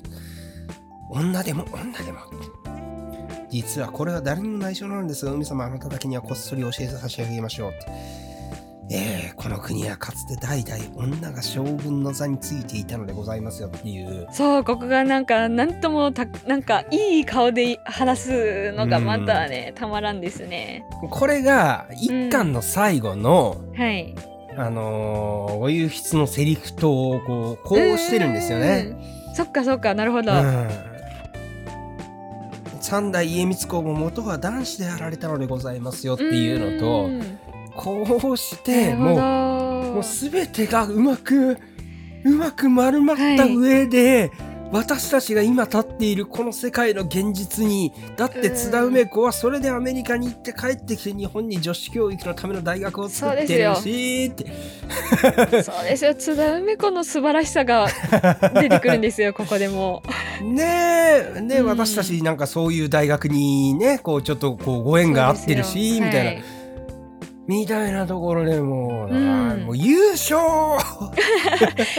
[1.10, 2.20] 女でも女でも。
[3.50, 7.72] 実はこれは誰にも内緒なんですが海様あなただけにはこっそり教えて差し上げましょう。
[8.90, 14.26] えーこの国はかつて代々女が将軍の座についていたのでございますよっていう。
[14.32, 20.84] そうここがなんかなんともたなんかいい顔で話すのがまたね、たまらんですね。
[21.10, 24.14] これが一巻の最後の、はい。
[24.56, 28.94] あのーお遊筆のセリフとこうこうしてるんですよね。
[29.28, 29.34] うん。
[29.34, 30.91] そっかそっかなるほど、うん
[32.82, 37.38] 三代家光公も元は男子であられたのでございますよっていうのとん
[37.74, 41.58] こうしてもうもう全てがうまく
[42.24, 44.30] うまく丸まった上で、
[44.72, 54.46] 私たちが今立っているこの世界の現実にだって津田梅子はそれでアメリカに行って帰ってきて日本に女子教育のための大学を作ってるしって。
[55.62, 56.14] そうですよ。
[56.14, 57.86] 津田梅子の素晴らしさが
[58.54, 60.02] 出てくるんですよ ここでも。
[60.42, 60.62] ね
[61.36, 61.40] え。
[61.42, 61.66] ね、うん。
[61.66, 66.42] 私たちなんかそういう大学にねこうちょっとこうご縁が合ってるしみたいな、はい。
[67.46, 69.64] みたいなところでもう,、うん。
[69.66, 70.38] もう優勝、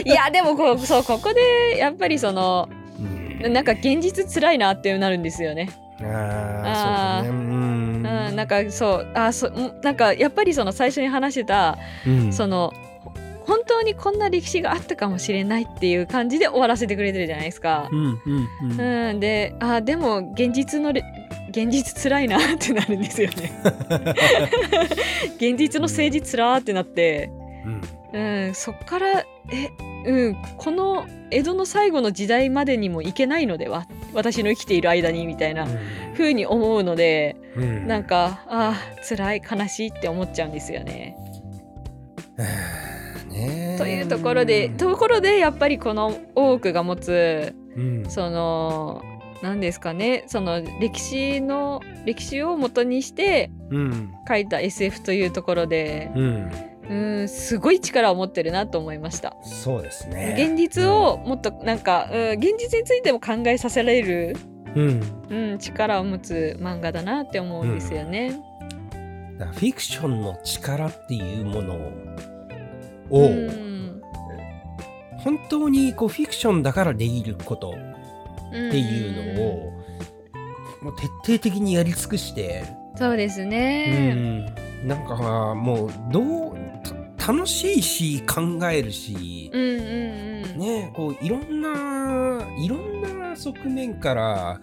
[0.05, 2.69] いやでもこうそうここでやっぱりその
[3.43, 3.53] うん。
[3.53, 5.69] なんか現実辛いなってなるんですよね。
[6.01, 7.37] ああそうん。
[7.37, 12.33] うん、なんかそうあそんなんかやっぱりその最初に話してた、うん。
[12.33, 12.73] その
[13.45, 17.89] 本当にこんな歴史があったかもしれないっていう感じで終わらせてくれてるじゃないですか。
[17.91, 17.95] う。
[17.95, 18.79] んうんうん。
[19.09, 21.03] うん、であでも現実のれ
[21.49, 23.53] 現実辛いなってなるんですよね。
[25.37, 27.29] 現実の政治つらーってなって、
[27.65, 27.81] うん、
[28.53, 29.69] そっからえ、
[30.05, 33.87] うん、この江戸の最後の時代までにもいけないのでは？
[34.13, 35.67] 私の生きている間にみたいな
[36.13, 37.87] 風に思うのでうん。
[37.87, 41.15] なんかあー辛い悲しいって思っちゃうんですよね。
[43.29, 43.77] ねえ。
[43.79, 48.05] というところでところでやっぱりこの多くが持つうん。
[48.09, 49.01] その
[49.41, 54.13] 何ですかねその歴史の歴史を元にしてうん。
[54.27, 56.51] 書いた SF というところでうん
[56.89, 59.35] うんすごい力を持ってるなと思いました。
[59.43, 64.35] そうですね現実をもっとなんか、うん、現実についても考えさせられる、
[64.75, 68.39] うんうん、力を持つ漫画だなって思うんですよね。
[69.39, 71.75] だからフィクションの力っていうもの
[73.09, 74.01] うを、ん
[75.23, 77.73] 本当にこうフィクションだからできることっ
[78.49, 79.73] っていうのを、
[80.81, 82.63] もう徹底的にやり尽くして、
[82.95, 84.13] そうですうね。
[84.13, 84.45] ん、
[84.87, 86.72] なんかもうどうた
[87.25, 90.59] 楽しいし考えるし、うんうんうん。
[90.59, 94.61] ねこういろんないろんな側面から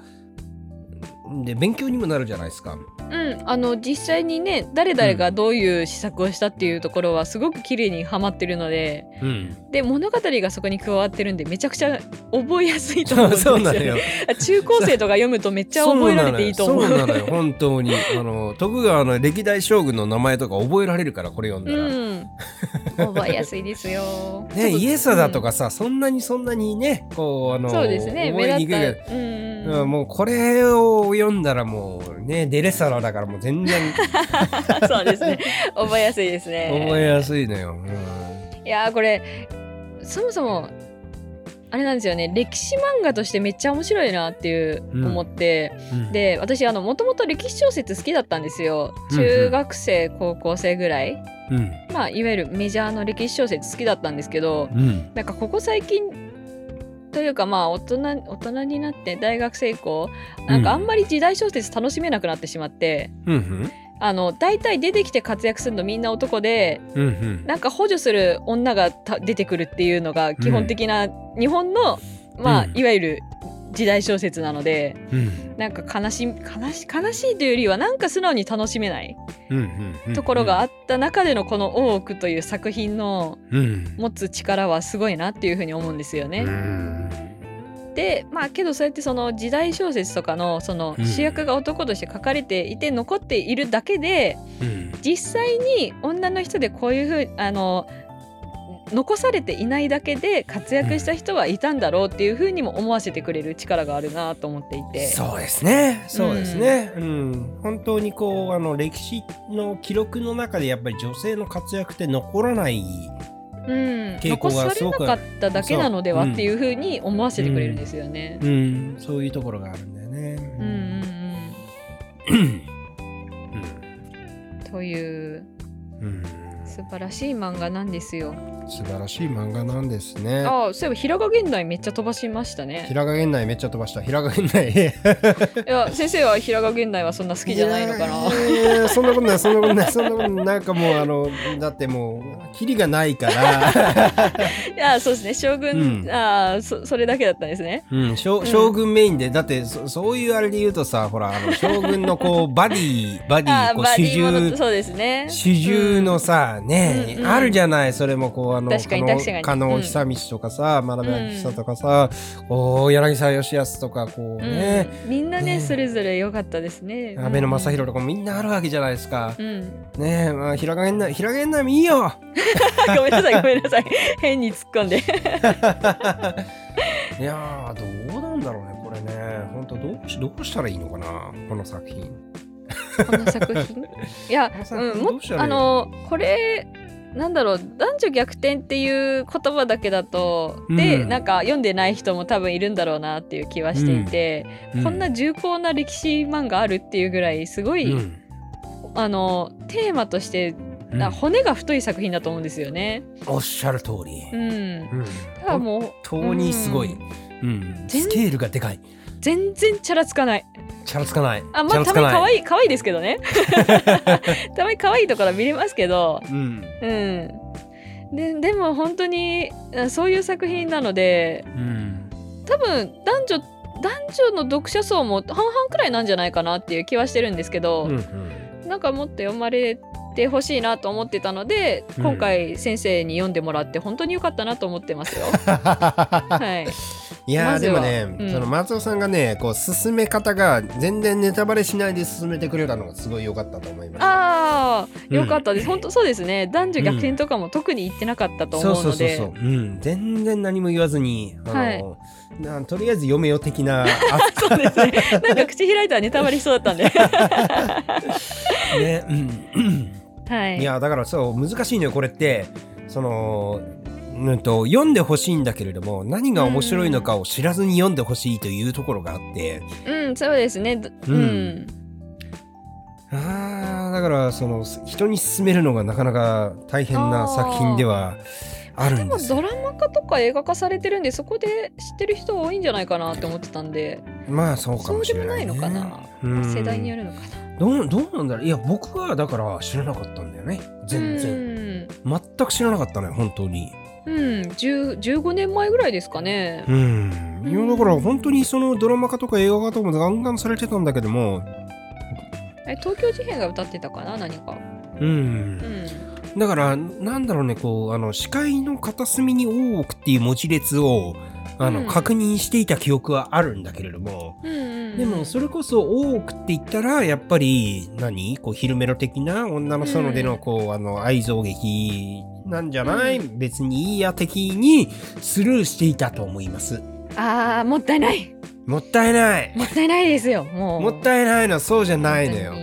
[1.44, 2.76] で勉強にもなるじゃないですか。
[3.10, 11.98] うん、あの実際にね誰々がどういう施策をしたっていうところはすごく綺麗にはまってるのでうん、で物語がそこに加わってるんでめちゃくちゃ
[12.32, 13.96] 覚えやすいと思うんですよそうなのよ。
[14.40, 16.86] 中高生とか読むとめっちゃ覚えられていいと思う。
[16.86, 17.26] そうなのよ。
[17.26, 17.92] 本当に。
[17.94, 21.88] あの、徳川の歴代将軍の名前とか覚えられるから、これ読んだら。
[21.88, 24.48] うん、覚えやすいですよ。
[24.56, 33.92] ね、イエサだとか、かさ、そんなにそんなにね、こう、あの、そうですね覚えにくいけうんもうこれを読んだらもうね、デレサラだからもう全然。
[34.88, 35.38] そうですね。
[35.74, 36.70] 覚えやすいですね。
[36.86, 37.76] 覚えやすいのよ。
[38.64, 39.22] いやーこれ
[40.02, 40.68] そもそも
[41.70, 42.30] あれなんですよね。
[42.34, 45.06] 歴史漫画としてめっちゃ面白いなっていううん。
[45.06, 48.92] 思って、うん、で私あのもともと歴史小説好きだったんですよ。
[49.12, 49.24] うんうん。
[49.26, 51.22] 中学生、高校生ぐらい。
[51.50, 56.29] うん、まあいわゆるメジャーの歴史小説好きだったんですけどうん、なんかここ最近
[57.11, 60.08] というかまあ大人大人になって大学生以降
[60.46, 71.08] なんかあんまり時代小説楽しめなくなってしまって、うん、うん、あの大体出てきて活躍するのみんな男でうん、うん、なんか補助する女がた出てくるっていうのが基本的な
[71.38, 71.98] 日本の、
[72.38, 72.78] まあうん。
[72.78, 73.20] いわゆる
[73.72, 79.16] 時代小説なのでうん、なんか悲し悲し悲しいというよりはなんか素直に楽しめない
[80.14, 86.44] ところがあった中でのこの「大奥」という作品のうん、持つ力はすごいなっていうふうに思うんですよね。
[86.46, 87.10] うん、
[87.94, 91.04] でまあけどそうやってその時代小説とかのそのうん。
[91.04, 97.88] 主役が男として書かれていて残っているだけでうん、実際に女の人でこういうふうあの
[98.92, 105.08] 残されていないだけで活躍した人はいたんだろうっていうふうにも思わせてくれる力があるなと思っていて。
[105.08, 106.04] そうですね。
[106.08, 106.92] そうですね。
[106.96, 112.83] うん、本当にこうあの歴史の記録の中でやっぱり女性の活躍って残らない。
[113.68, 118.38] うん、傾向残されなかっただけなのではっていうふうに思わせてくれるんですよね。
[118.42, 120.37] うん、そういうところがあるんだようん、うん、ね。
[122.30, 122.38] うんう
[124.67, 125.45] ん、という
[126.00, 126.22] うん、
[126.80, 128.34] 素晴らしい漫画なんですよ。
[128.70, 130.44] 素晴らしい漫画なんですね。
[130.46, 132.84] ああ、そういえば平賀源内めっちゃ飛ばしましたね。
[132.88, 134.00] 平賀源内めっちゃ飛ばした。
[134.00, 134.70] 平賀源内。
[134.70, 134.90] い い
[135.66, 138.88] や、先生は平賀源内はそんな好きじゃないのかな。
[138.88, 140.44] そんなことない、そんなことない、そんなことない。
[140.46, 141.28] なんかもう、あの、
[141.58, 144.30] だってもう、キリがないから。
[144.74, 145.34] いや、そうですね。
[145.34, 147.84] 将軍、うんああ、そそれだけだったんですね。
[147.90, 155.26] うん、将将軍メインで、だってそ、そういうあれで言うとさ、ほら、あの将軍のこう、バディ、バディ、こう、主従、そうですね。
[155.28, 162.11] 主従のさ、ね、うんうんあるじゃない、それもこう、あの、確かに確かに加納うん久道とかさ、真鍋明久とかさ、
[162.49, 167.17] こう、柳沢義康とか、こううんね、みんなねねそれぞれ良かったですね。
[167.18, 169.34] 安倍の正弘とかもみんなあるわけじゃないですか。
[169.38, 169.47] うん。
[169.47, 169.63] うん
[169.99, 172.13] ねえ、まあ、平賀源内、平賀源内もいいよ
[172.97, 173.84] ごめんなさい、ごめんなさい。
[174.21, 174.99] 変に突っ込んで。
[177.18, 179.13] いやー、どうなんだろうね、これね。
[179.53, 182.29] 本当どうし、どうしたらいいのかな、この作品。
[183.07, 183.84] この作品？
[184.29, 186.67] いやうん、もあの、これ、
[187.14, 198.17] なんだろう男女逆転っていう言葉だけだと、でうんなんか読んでない人も多分いるんだろうなっていう気はしていて、うこんな重厚な歴史漫画あるっていうぐらいすごい、うん
[198.92, 200.53] あのテーマとして
[201.21, 203.05] 骨が太い作品だと思うんですよね。
[203.26, 204.22] おっしゃる通り。
[204.33, 205.05] うん、うん
[205.38, 206.97] だからもう本当にすごい。
[207.42, 208.80] うんスケールがでかい。
[209.21, 210.47] 全然チャラつかない。
[210.84, 211.42] チャラつかない。
[211.53, 211.84] あまあ。
[211.84, 213.18] たまに可愛い可愛いですけどね。
[214.57, 216.64] たまに可愛いところ見れますけど、うん。
[216.83, 216.87] う
[218.13, 218.17] ん。
[218.17, 222.11] ででも本当にあそういう作品なのでうん。
[222.47, 223.38] 多分男女
[223.83, 223.92] 男
[224.34, 228.30] 女の読者層も半々くらいなんじゃないかなっていう気はしてるんですけど、うんうん
[228.71, 229.80] なんかもっと読まれ
[230.14, 235.26] てほしいなと思ってたので、うん今回先生に読んでもらって本当に良かったなと思ってますよ。
[235.45, 236.71] はい。
[237.30, 244.04] いやでもね、うんその松尾さんがねこう進め方が全然ネタバレしないで進めてくれたのがすごい良かったと思います。
[244.04, 245.66] ああ、うん良かったです。
[245.66, 246.48] 本当そうですね。
[246.48, 248.82] 男女逆転とかも特に言ってなかったと思うので。
[248.82, 251.84] そうそうそうそう、うん、全然何も言わずにあの、はい
[252.40, 253.86] なとりあえず読めよ的なあ
[254.38, 254.92] そうですね。
[255.22, 256.84] なんか口開いたらネタバレしそうだったんで。
[258.80, 259.92] ね、うん、
[260.28, 260.58] はい。
[260.58, 262.46] いやだからそう難しいのよこれって
[262.88, 263.61] その
[264.21, 270.76] うんと読んでほしいんだけれども何が面白いのかを知らずに読んでほしいというところがあって、うん、そうですね。
[270.76, 271.21] どううん。
[271.61, 271.67] ん。
[273.13, 278.17] あーだからその人に勧めるのがなかなか大変な作品では
[278.76, 279.37] あるでもんですよ。
[279.37, 284.01] ドラマ化とか映画化されてるんでそこで知ってる人多いんじゃないかなって思ってたんで。
[284.29, 286.01] まあそうかもしそうでもなれないいねのかな。
[286.22, 286.45] うん。
[286.55, 287.59] 世代によるのかな。
[287.59, 288.47] どうどうなんだろう。
[288.47, 290.61] いや僕はだから知らなかったんだよね。
[290.87, 291.21] 全然。
[291.21, 291.88] 然
[292.37, 293.72] 全く知らなかったね本当に
[294.06, 296.64] うん、うん、10 15年前ぐらいですかね。
[296.68, 297.44] うん。
[297.46, 301.42] いやだから本当にそのドラマ化とか映画化とかもガンガンされてたんだけども。
[302.66, 304.56] え東京事変が歌ってたかな何か。
[305.00, 305.08] うん。
[305.08, 306.38] うん。
[306.38, 311.14] だからなんだろうねこうあの視界の片隅に多くっていう文字列を
[311.58, 311.86] あの、うん。
[311.86, 314.40] 確認していた記憶はあるんだけれども。
[314.44, 318.38] うんうんでもそれこそ多くって言ったらやっぱり何？
[318.38, 324.90] こう昼メロ的な女の園でのこう、あの愛憎劇なんじゃない、う別にいいや的に
[325.20, 326.82] スルーしていたと思います。
[327.16, 328.34] あーもったいない。
[328.66, 329.52] もったいない。
[329.56, 330.80] もったいないですよもう。
[330.82, 332.54] もったいないのはそうじゃないのよ。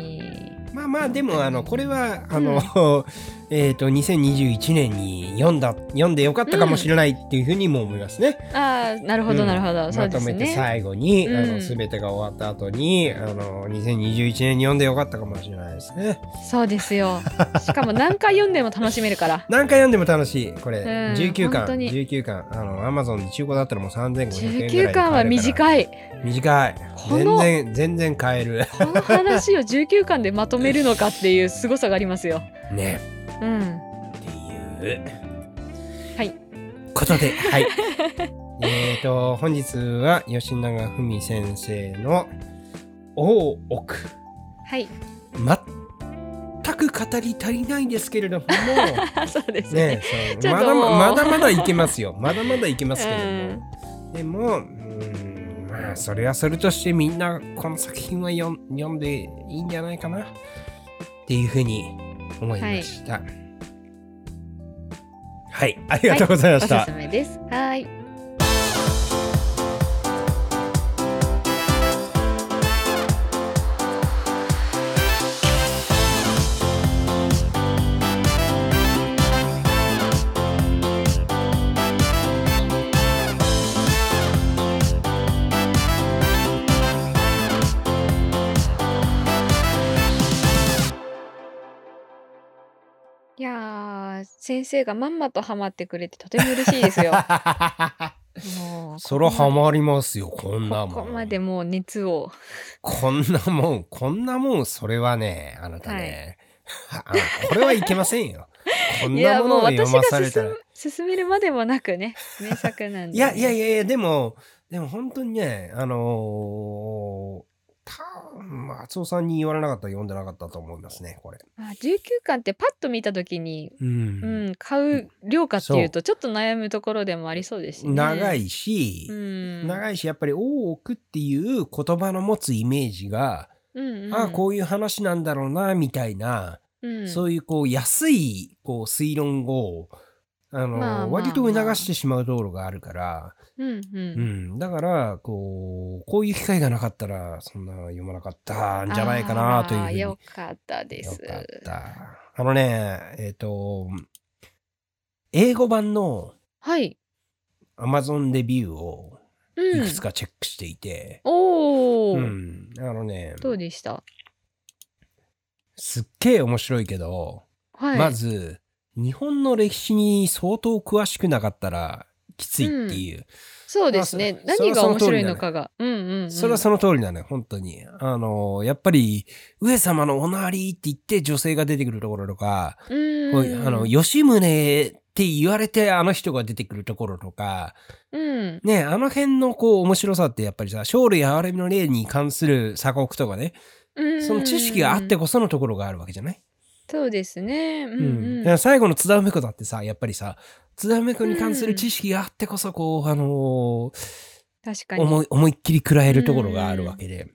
[0.74, 2.62] まあまあでもあのこれはあの、
[3.50, 8.38] えっと2021年に読んだ読んでよかったかもしれないっていうふうにも思いますね。
[8.54, 9.48] ああなるほどうん。
[9.48, 11.52] なるほど、そうまとめて最後に、あうん。
[11.54, 16.20] の全てが終わった後にあの2021年に読んでよかったかもしれないですね。
[16.50, 17.22] そうですよ。
[17.64, 19.46] しかも何回読んでも楽しめるから。
[19.50, 20.54] 何回読んでも楽しい。
[20.54, 21.92] これ、うん19巻本当に。
[21.92, 22.46] 19巻。
[22.52, 25.90] あのアマゾンで中古だったらもう3500円ぐらいで買える19巻は短い。
[26.24, 26.76] 短い。
[27.10, 28.68] 全然全然買える。
[28.78, 32.42] この話を19巻でまとめるのかっていう凄さがありますよ。
[32.72, 33.60] ねうん。
[33.60, 34.20] っ
[34.80, 35.04] ていう
[36.18, 36.34] はい。
[36.94, 37.68] ことで、 はい。
[38.62, 42.28] えっと、本日は吉永文先生の
[43.16, 43.96] 大奥。
[44.66, 44.88] はい。
[46.64, 48.46] 全く語り足りないんですけれども、
[49.28, 49.88] そうですね。
[49.88, 50.02] ね、
[50.44, 52.16] まだまだまだいけますよ。
[52.20, 53.32] まだまだいけますけれども。
[53.32, 53.34] う
[53.74, 53.78] ん
[54.14, 58.50] でも、うーん、まあ、それはそれとしてみんなこの作品は読
[58.90, 60.26] んでいいんじゃないかなっ
[61.28, 61.98] ていうふうに
[62.42, 63.22] 思いました。
[65.52, 66.84] はい、ありがとうございました。
[66.84, 67.40] おすすめです。
[67.50, 67.82] はい。
[67.82, 67.97] い
[94.48, 97.12] 先生がまんまとハマってくれてとても嬉しいですよ。
[98.64, 100.90] もう、そらハマりますよ、こんなもん。
[100.90, 102.32] ここまでもう熱を。
[102.82, 106.38] こんなもん、こんなもん、それはね、あなたね、
[106.94, 107.14] あ
[107.50, 108.48] これはいけませんよ。
[109.02, 110.50] こんなものを読まされた進ら。
[110.52, 114.38] む進めるまでもなくね、名作なんで、いやいやいやいや、でも、
[114.72, 117.44] でも本当にね、あのー、
[117.88, 121.40] た松尾さんに言われなかったら読んでなかったと思いますね、これ。
[121.58, 123.86] あ19巻ってパッと見た時に、う。
[123.86, 127.94] うんん、買う量かっていうとちょっと悩むところでもありそうですしね。
[127.94, 139.90] 長いしう、ん、長いし、やっぱり大奥っていう言葉の持つイメージが、うんうん、ああ、こういう話なんだろうな、みたいな、うん、そういうこう安いこう推論を、
[140.52, 150.00] あの、まあまあまあ割と流してしまうところがあるから、うんううんん、だから、こう、こういう機会がなかったら、そんな読まなかったんじゃないかなというふうに。
[150.00, 151.22] よかったです。
[151.22, 152.20] よかった。
[152.36, 153.88] あのね、えっ、と、
[155.32, 156.98] 英語版のはい。
[157.78, 159.20] Amazon レビューを
[159.56, 159.78] うん。
[159.78, 164.04] いくつかチェックしていて、おお、うん、あのね、どうでした？
[165.76, 167.44] すっげえ面白いけど、
[167.74, 168.00] はい。
[168.00, 168.62] まず、
[168.96, 172.07] 日本の歴史に相当詳しくなかったら
[172.38, 173.26] きついっていう。
[173.70, 174.42] そうですね。
[174.46, 175.72] まあそ何が面白いのかが。
[175.78, 176.32] うんうん、うん。
[176.32, 177.86] それはその通りだね、本当に。
[178.00, 179.26] あの、やっぱり、
[179.60, 183.68] 上様のおなりって言って女性が出てくるところとか、うん。
[183.68, 184.38] あの、吉宗
[184.88, 187.74] って言われてあの人が出てくるところとか、
[188.14, 188.62] うん。
[188.64, 193.54] ね、あの辺のこう面白さってやっぱりさ、生類憐れみの例に関する鎖国とかね、
[193.96, 194.24] うん。
[194.24, 196.42] その知識があってこそのところがあるわけじゃない？
[196.90, 197.84] そうですね。
[197.84, 198.38] うんううん。
[198.40, 200.38] だから最後の津田梅子だってさ、やっぱりさ、
[200.76, 204.28] 津田梅子に関する知識があってこそ、こう、あのー
[204.64, 205.04] 確かに。
[205.04, 207.28] 思い、思いっきり食らえるところがあるわけで。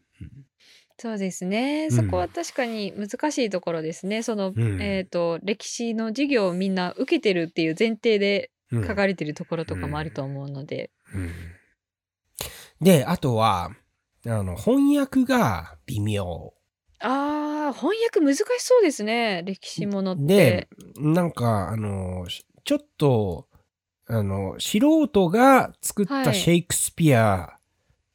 [0.98, 1.88] そうですね。
[1.90, 4.22] うんそこは確かに難しいところですね。
[4.22, 10.90] その、うんえっ、と、歴史の授業をみんな受けてるっていう前提でうん書かれてるところとかもあると思うので。
[11.14, 11.30] うん
[12.80, 13.70] で、あとは、
[14.26, 16.52] あの、翻訳が微妙。
[17.02, 19.42] ああ、翻訳難しそうですね。
[19.44, 20.68] 歴史ものってで。、
[20.98, 23.48] なんか、あの、しちょっと、
[24.06, 27.60] あの、素人が作っはいたシェイクスピアっ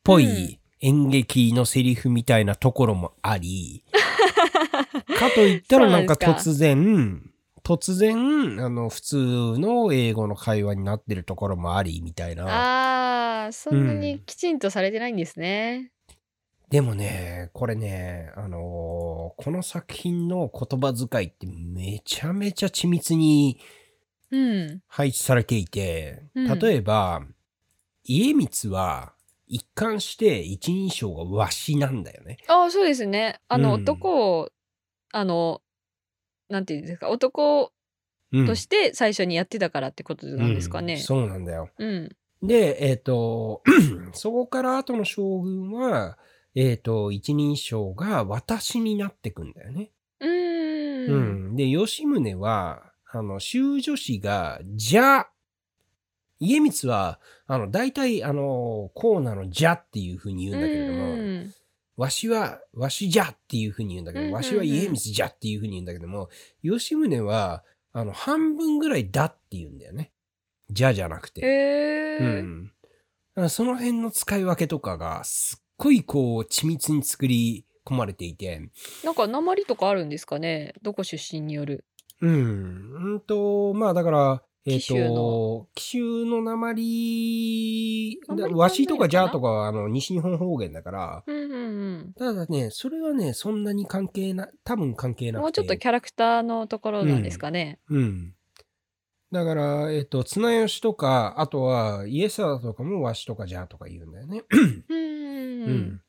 [0.04, 3.84] ぽうんい演劇のセリフみたいなところもあり、
[5.18, 6.14] かといったらなんか？
[6.14, 7.22] 突然、
[7.64, 9.16] 突然、あの、普通
[9.58, 12.46] の英語の会話になってるところもあり、みたいな。
[12.46, 15.92] ああ、そんなうんにきちんとされてないんですね。
[16.70, 23.60] でもね、これね、あのーこの作品の言葉遣いってめちゃめちゃ緻密に
[24.32, 24.82] うん。
[24.88, 27.24] 配置されていて、うん例えば、
[28.04, 29.14] 家光は
[29.48, 32.38] 一貫して一人称がわしなんだよね。
[32.48, 33.40] ああ、そうですね。
[33.48, 34.50] あの、うん男を、
[35.14, 35.62] あの、
[36.50, 37.72] なんていうんですか、男
[38.34, 41.00] うんとして最初にやってたからってことなんですかねうん。
[41.00, 41.70] そうなんだよ。
[41.78, 42.10] うん。
[42.42, 43.64] で、えっ、と、
[44.14, 46.18] そこから後の将軍は、
[46.60, 49.92] えっ、と、一人称が私になってくんだよね。
[50.20, 51.12] うーん。
[51.12, 51.18] う
[51.52, 51.56] ん。
[51.56, 52.82] で、吉宗は、
[53.12, 55.28] あの、修女子が、じゃ、
[56.40, 61.54] 家光は、あの、大体、あの、こうなのじゃっていうふうに言うんだけれども、うん
[61.96, 66.30] わしは、わしじゃっていうふうに言うんだけど、わしは家光じゃっていうふうに言うんだけども、
[66.62, 70.12] 吉宗は、あの、半分ぐらいだって言うんだよね。
[70.70, 71.42] じゃじゃなくて。
[71.42, 72.18] へえ。
[73.36, 73.50] うん。
[73.50, 78.70] その辺の使い分けとかが、すっごいこう、緻密に作り込まれていて、
[79.04, 80.74] なんか鉛とかあるんですかね？
[80.82, 81.86] どこ出身による。
[82.22, 83.14] うん。
[83.14, 88.20] うんと、まあだから、えっ、紀州のと、紀州の鉛、
[88.54, 91.58] わしとかじゃとかはあの西日本方言だから、うんうんう
[92.10, 92.14] ん。
[92.18, 95.42] ただね、それはね、そんなに関係な、多分関係なくて。
[95.44, 97.80] もうちょっとキャラクターのところなんですかね？
[97.90, 98.34] うん。
[99.32, 104.44] だから、えっ、と、綱吉とか、あとは、イエスダとかもわしとかじゃとか言うんだよね。
[104.90, 105.17] うん。
[105.72, 106.02] うん。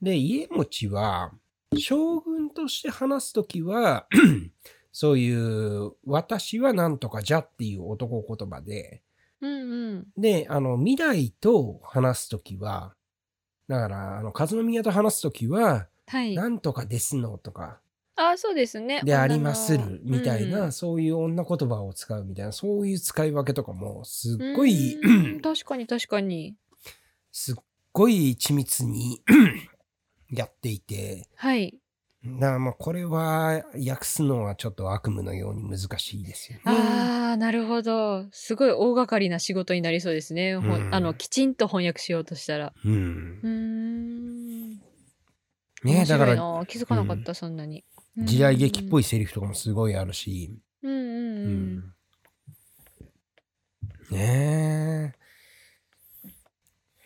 [0.00, 1.32] で、家持は、
[1.78, 4.06] 将軍として話すときは、
[4.92, 9.02] そういう、私はなんとかじゃっていう男言葉で、
[9.40, 10.06] うんうん。
[10.16, 12.94] で、あの、未来と話すときは、
[13.68, 16.34] だから、あの、和宮と話すときは、はい。
[16.34, 17.80] なんとかですのとか、
[18.16, 19.00] あ、そうですね。
[19.04, 26.56] でありまするみたいな、うんそういう女言葉を使うみたいな、そういう使い分けとかも、すっごい、うん確かに確かに。
[27.30, 27.54] すっ
[27.92, 29.22] ごい緻密に
[30.30, 31.78] やっていて、はい。
[32.24, 36.62] だからまあこれは訳すのはちょっと悪夢のように難しいですよね。
[36.66, 38.26] ああ、なるほど。
[38.30, 40.52] すごい大掛かりな仕事になりそうですね。
[40.52, 42.72] うんあの、きちんと翻訳しようとしたら。
[42.84, 43.48] うんうー。
[43.48, 44.70] ん。
[44.74, 44.80] ね
[45.84, 46.34] 面だから
[46.66, 47.84] 気づかなかった、そんなに。
[48.16, 49.02] 時代劇っぽい。
[49.02, 51.92] いセリフとかもすごいあるし、うんん
[54.10, 55.21] ねえ。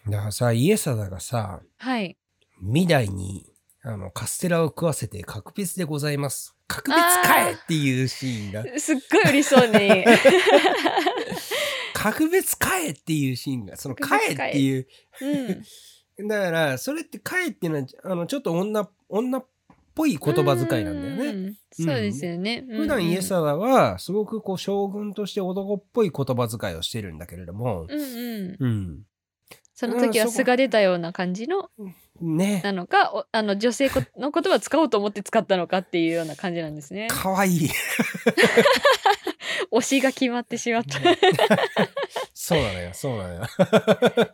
[0.08, 2.16] だからさ、イエサダがさ、はい。
[2.60, 3.52] 未来に
[3.82, 6.56] あのカステラを食わせて格別でございます。
[6.66, 10.04] 格別かえっていうシーンが、すっごい嬉しそうに。
[11.94, 14.86] 格別かえっていうシーンが、そのかえっていう、
[16.18, 16.28] うん。
[16.28, 19.46] だから、それってかえっていうのは、あの、ちょっと女、女っ
[19.94, 21.32] ぽい言葉遣いなんだよね。
[21.32, 21.54] ね。
[21.70, 22.64] そうですよね。
[22.68, 28.56] 普段イエサダは、すごくこう、将軍として男っぽい言葉遣いをしてるんだけれども、うんうん。
[28.58, 29.02] うん。
[29.76, 31.68] その時は素が出たような感じの
[32.22, 32.62] ね。
[32.64, 37.08] なのか、おあの女性こ の言葉を使おうと思って使ったのかっていうような感じなんですね。
[37.08, 37.70] かわいい。
[39.70, 40.98] 推しが決まってしまった。
[40.98, 41.02] い
[42.32, 43.40] そうなのよ、そうなのよ。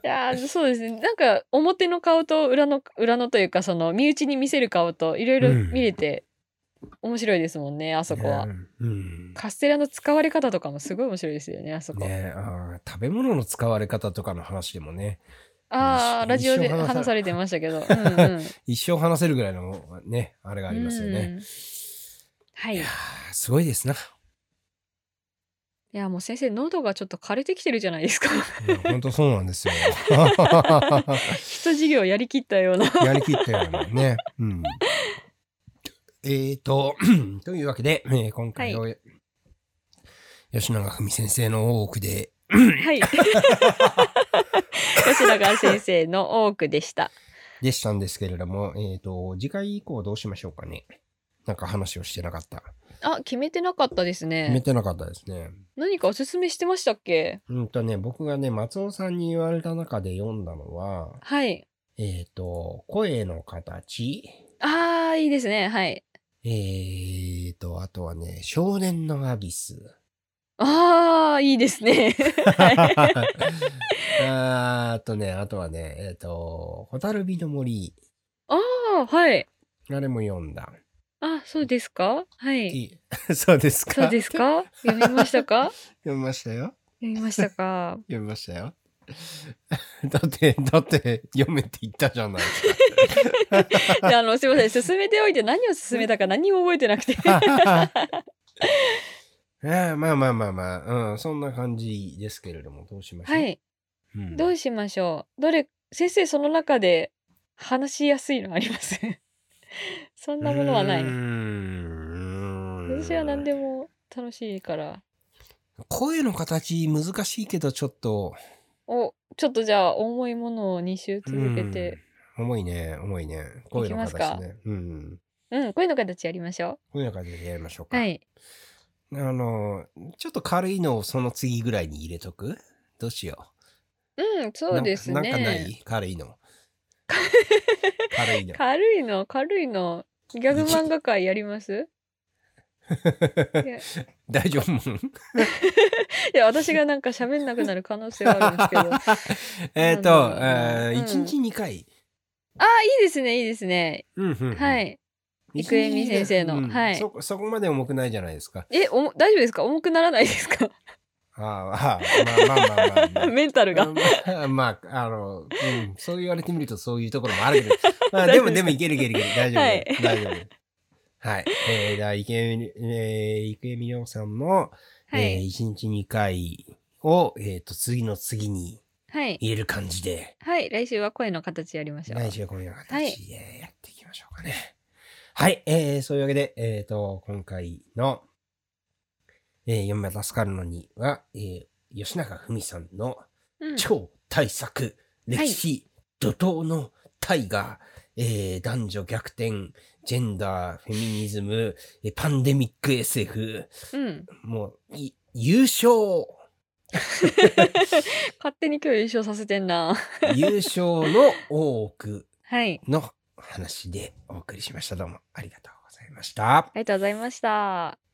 [0.05, 1.01] やーそうですね。
[1.01, 6.23] なんか表の顔と裏の裏のというかその身内に見せる顔といろいろ見れて
[7.03, 8.47] 面白いですもんね、あそこは。
[8.47, 9.33] ねうん。
[9.35, 12.01] カステラの使われ方とかもすごい面白いですよね、あそこ。
[12.01, 15.19] ねあー食べ物の使われ方とかの話でもね、
[15.69, 17.79] ああ、一ラジオで話されてましたけど。
[17.89, 18.43] うんうん。
[18.67, 21.19] 一生話せるぐらいのね、あれがありますよね。
[21.19, 21.43] うん
[22.55, 22.77] はい。
[22.77, 22.83] い
[23.33, 23.97] すごいですな。
[25.93, 28.31] や、もう先生、喉がちょっと枯れてきてるじゃないですか。
[28.85, 29.75] 本当そうなんですよ。
[31.39, 32.87] 一授業やりきったような。
[33.05, 34.17] やりきったようなね。
[34.39, 34.63] うん。
[36.24, 36.94] えーと、
[37.44, 38.94] というわけで、えー今回の、
[40.53, 43.01] 吉永文先生の大奥で、はい。
[45.05, 47.11] 吉永先生の多くでした。
[47.61, 50.86] でしたんですけれども、えーと、次回以降どうしましょうかね。
[51.44, 52.62] なんか話をしてなかった。
[53.01, 54.61] あ、決めてなかったです決めね。
[54.61, 55.51] てなかったですね。
[55.74, 57.40] 何かおすすめしてましたっけ？
[57.49, 61.66] うんとね、僕がね、松尾さんに言われた中で読んだのは、はい。
[61.99, 64.23] えっ、と、声の形、
[64.61, 65.66] ああ、いいですね。
[65.69, 66.05] はい。
[66.44, 69.94] えっ、と、あとはね、少年のアビス。
[70.59, 72.16] ああ、いいですね。
[72.56, 72.77] は い
[74.24, 77.94] あーあとね、あとはね、えっ、と、ホタルビの森。
[78.48, 78.56] あ
[79.01, 79.47] あ、はい。
[79.90, 80.73] あれも読んだ。
[81.20, 82.24] あ、そうですか？
[82.36, 82.66] はい。
[82.69, 82.98] い
[83.35, 83.94] そうですか？
[83.94, 84.64] そうですか？
[84.85, 85.70] 読みましたか？
[86.02, 86.74] 読みましたよ。
[87.01, 87.98] 読みましたか？
[88.09, 88.74] 読みましたよ。
[90.09, 94.70] だって、だって、読めって言ったじゃないですであの、すいません。
[94.82, 97.14] 進めておいて何を進めたか何も覚えてなくて。
[97.14, 97.40] か。
[99.64, 103.36] えーまあまあまあまあ、うん、そんな感じですけれども、どうしましょう？
[103.36, 103.60] はい。
[104.16, 105.40] うんどうしましょう？
[105.40, 107.12] どれ、先生その中で
[107.55, 108.98] 話しやすいのあります？
[110.16, 111.02] そんなものはない
[113.02, 115.02] 私は何でも楽しいから。
[115.89, 118.34] 声の形難しいけどちょっと
[118.87, 121.99] お、ちょっとじゃあ重いものを2週続けて。
[122.39, 122.45] うん。
[122.45, 123.45] 重いね重いね。
[123.71, 124.19] 声のいきますか。
[124.19, 124.57] 形ね。
[124.65, 125.19] うん
[125.51, 128.01] うん、声の形やりましょ声の形でやりましょうか、う。
[128.01, 128.21] はい。
[129.15, 129.85] あの
[130.17, 132.57] ちょっと軽いのをその次ぐらいに入れとく？
[132.99, 133.53] どうしよ
[134.17, 134.23] う。
[134.23, 135.15] ん、うそうですね。
[135.15, 135.83] ななんかない？
[135.85, 136.37] 軽いの。
[138.17, 138.55] 軽いの。
[138.55, 140.07] 軽いの、軽いの。
[140.35, 141.89] ギャグ漫画界やります？
[144.33, 144.73] 大丈夫？
[146.35, 148.95] や、私がなんか喋んなくなる可能性はあるんですけど。
[148.95, 149.01] あ
[149.75, 151.87] えっと、えー一日2回、
[152.59, 154.07] あ、いいですね、いいですね。
[154.17, 154.99] うんうんうんはい。
[155.55, 159.63] 郁恵美先生のうんはいそそこまで重くないじゃないですかえ、おも大丈夫ですか？
[159.65, 160.71] 重くならないですか？
[161.35, 163.87] ああああまあまあまあまあ、まあ メンタルが。
[163.87, 165.49] まあ、まあ、あの、うん、
[165.99, 167.75] そう言われてみるとそういうところもあるけど、
[168.13, 169.35] まあ、でも、でもいけるいけるいける。
[169.37, 169.63] 大丈夫。
[169.63, 170.61] はい大丈夫。
[171.23, 171.44] はい。
[171.70, 174.70] えー、じゃあ、池江み、えー、池江美涼さんの、は
[175.12, 175.47] えー、い。
[175.47, 176.66] 1日2回
[177.01, 179.36] を、えっ、と、次の次にはい。
[179.36, 180.69] 入れる感じで、はい。
[180.69, 182.19] 来週は声の形やりましょう。
[182.19, 184.74] 来週はこの形でやっていきましょうかね。
[185.35, 185.62] はい。
[185.65, 188.23] えー、そういうわけで、えっ、と、今回の、
[189.66, 193.16] えー、読めば助かるのには、えー、吉永文さんの、
[193.61, 194.97] うん超大作、
[195.28, 195.86] 歴史、
[196.19, 196.90] 怒涛の
[197.20, 197.78] 大河、
[198.16, 199.73] えー男女逆転、
[200.05, 204.27] ジェンダー、フェミニズム、えーパンデミック SF、うん。
[204.43, 205.91] もう、い優勝
[206.93, 209.97] 勝手に今日優勝させてんな。
[210.37, 212.81] 優勝の多くはい。
[212.87, 214.97] の話でお送りしました。
[214.97, 216.59] どうもありがとうございました。
[216.59, 218.11] ありがとうございました。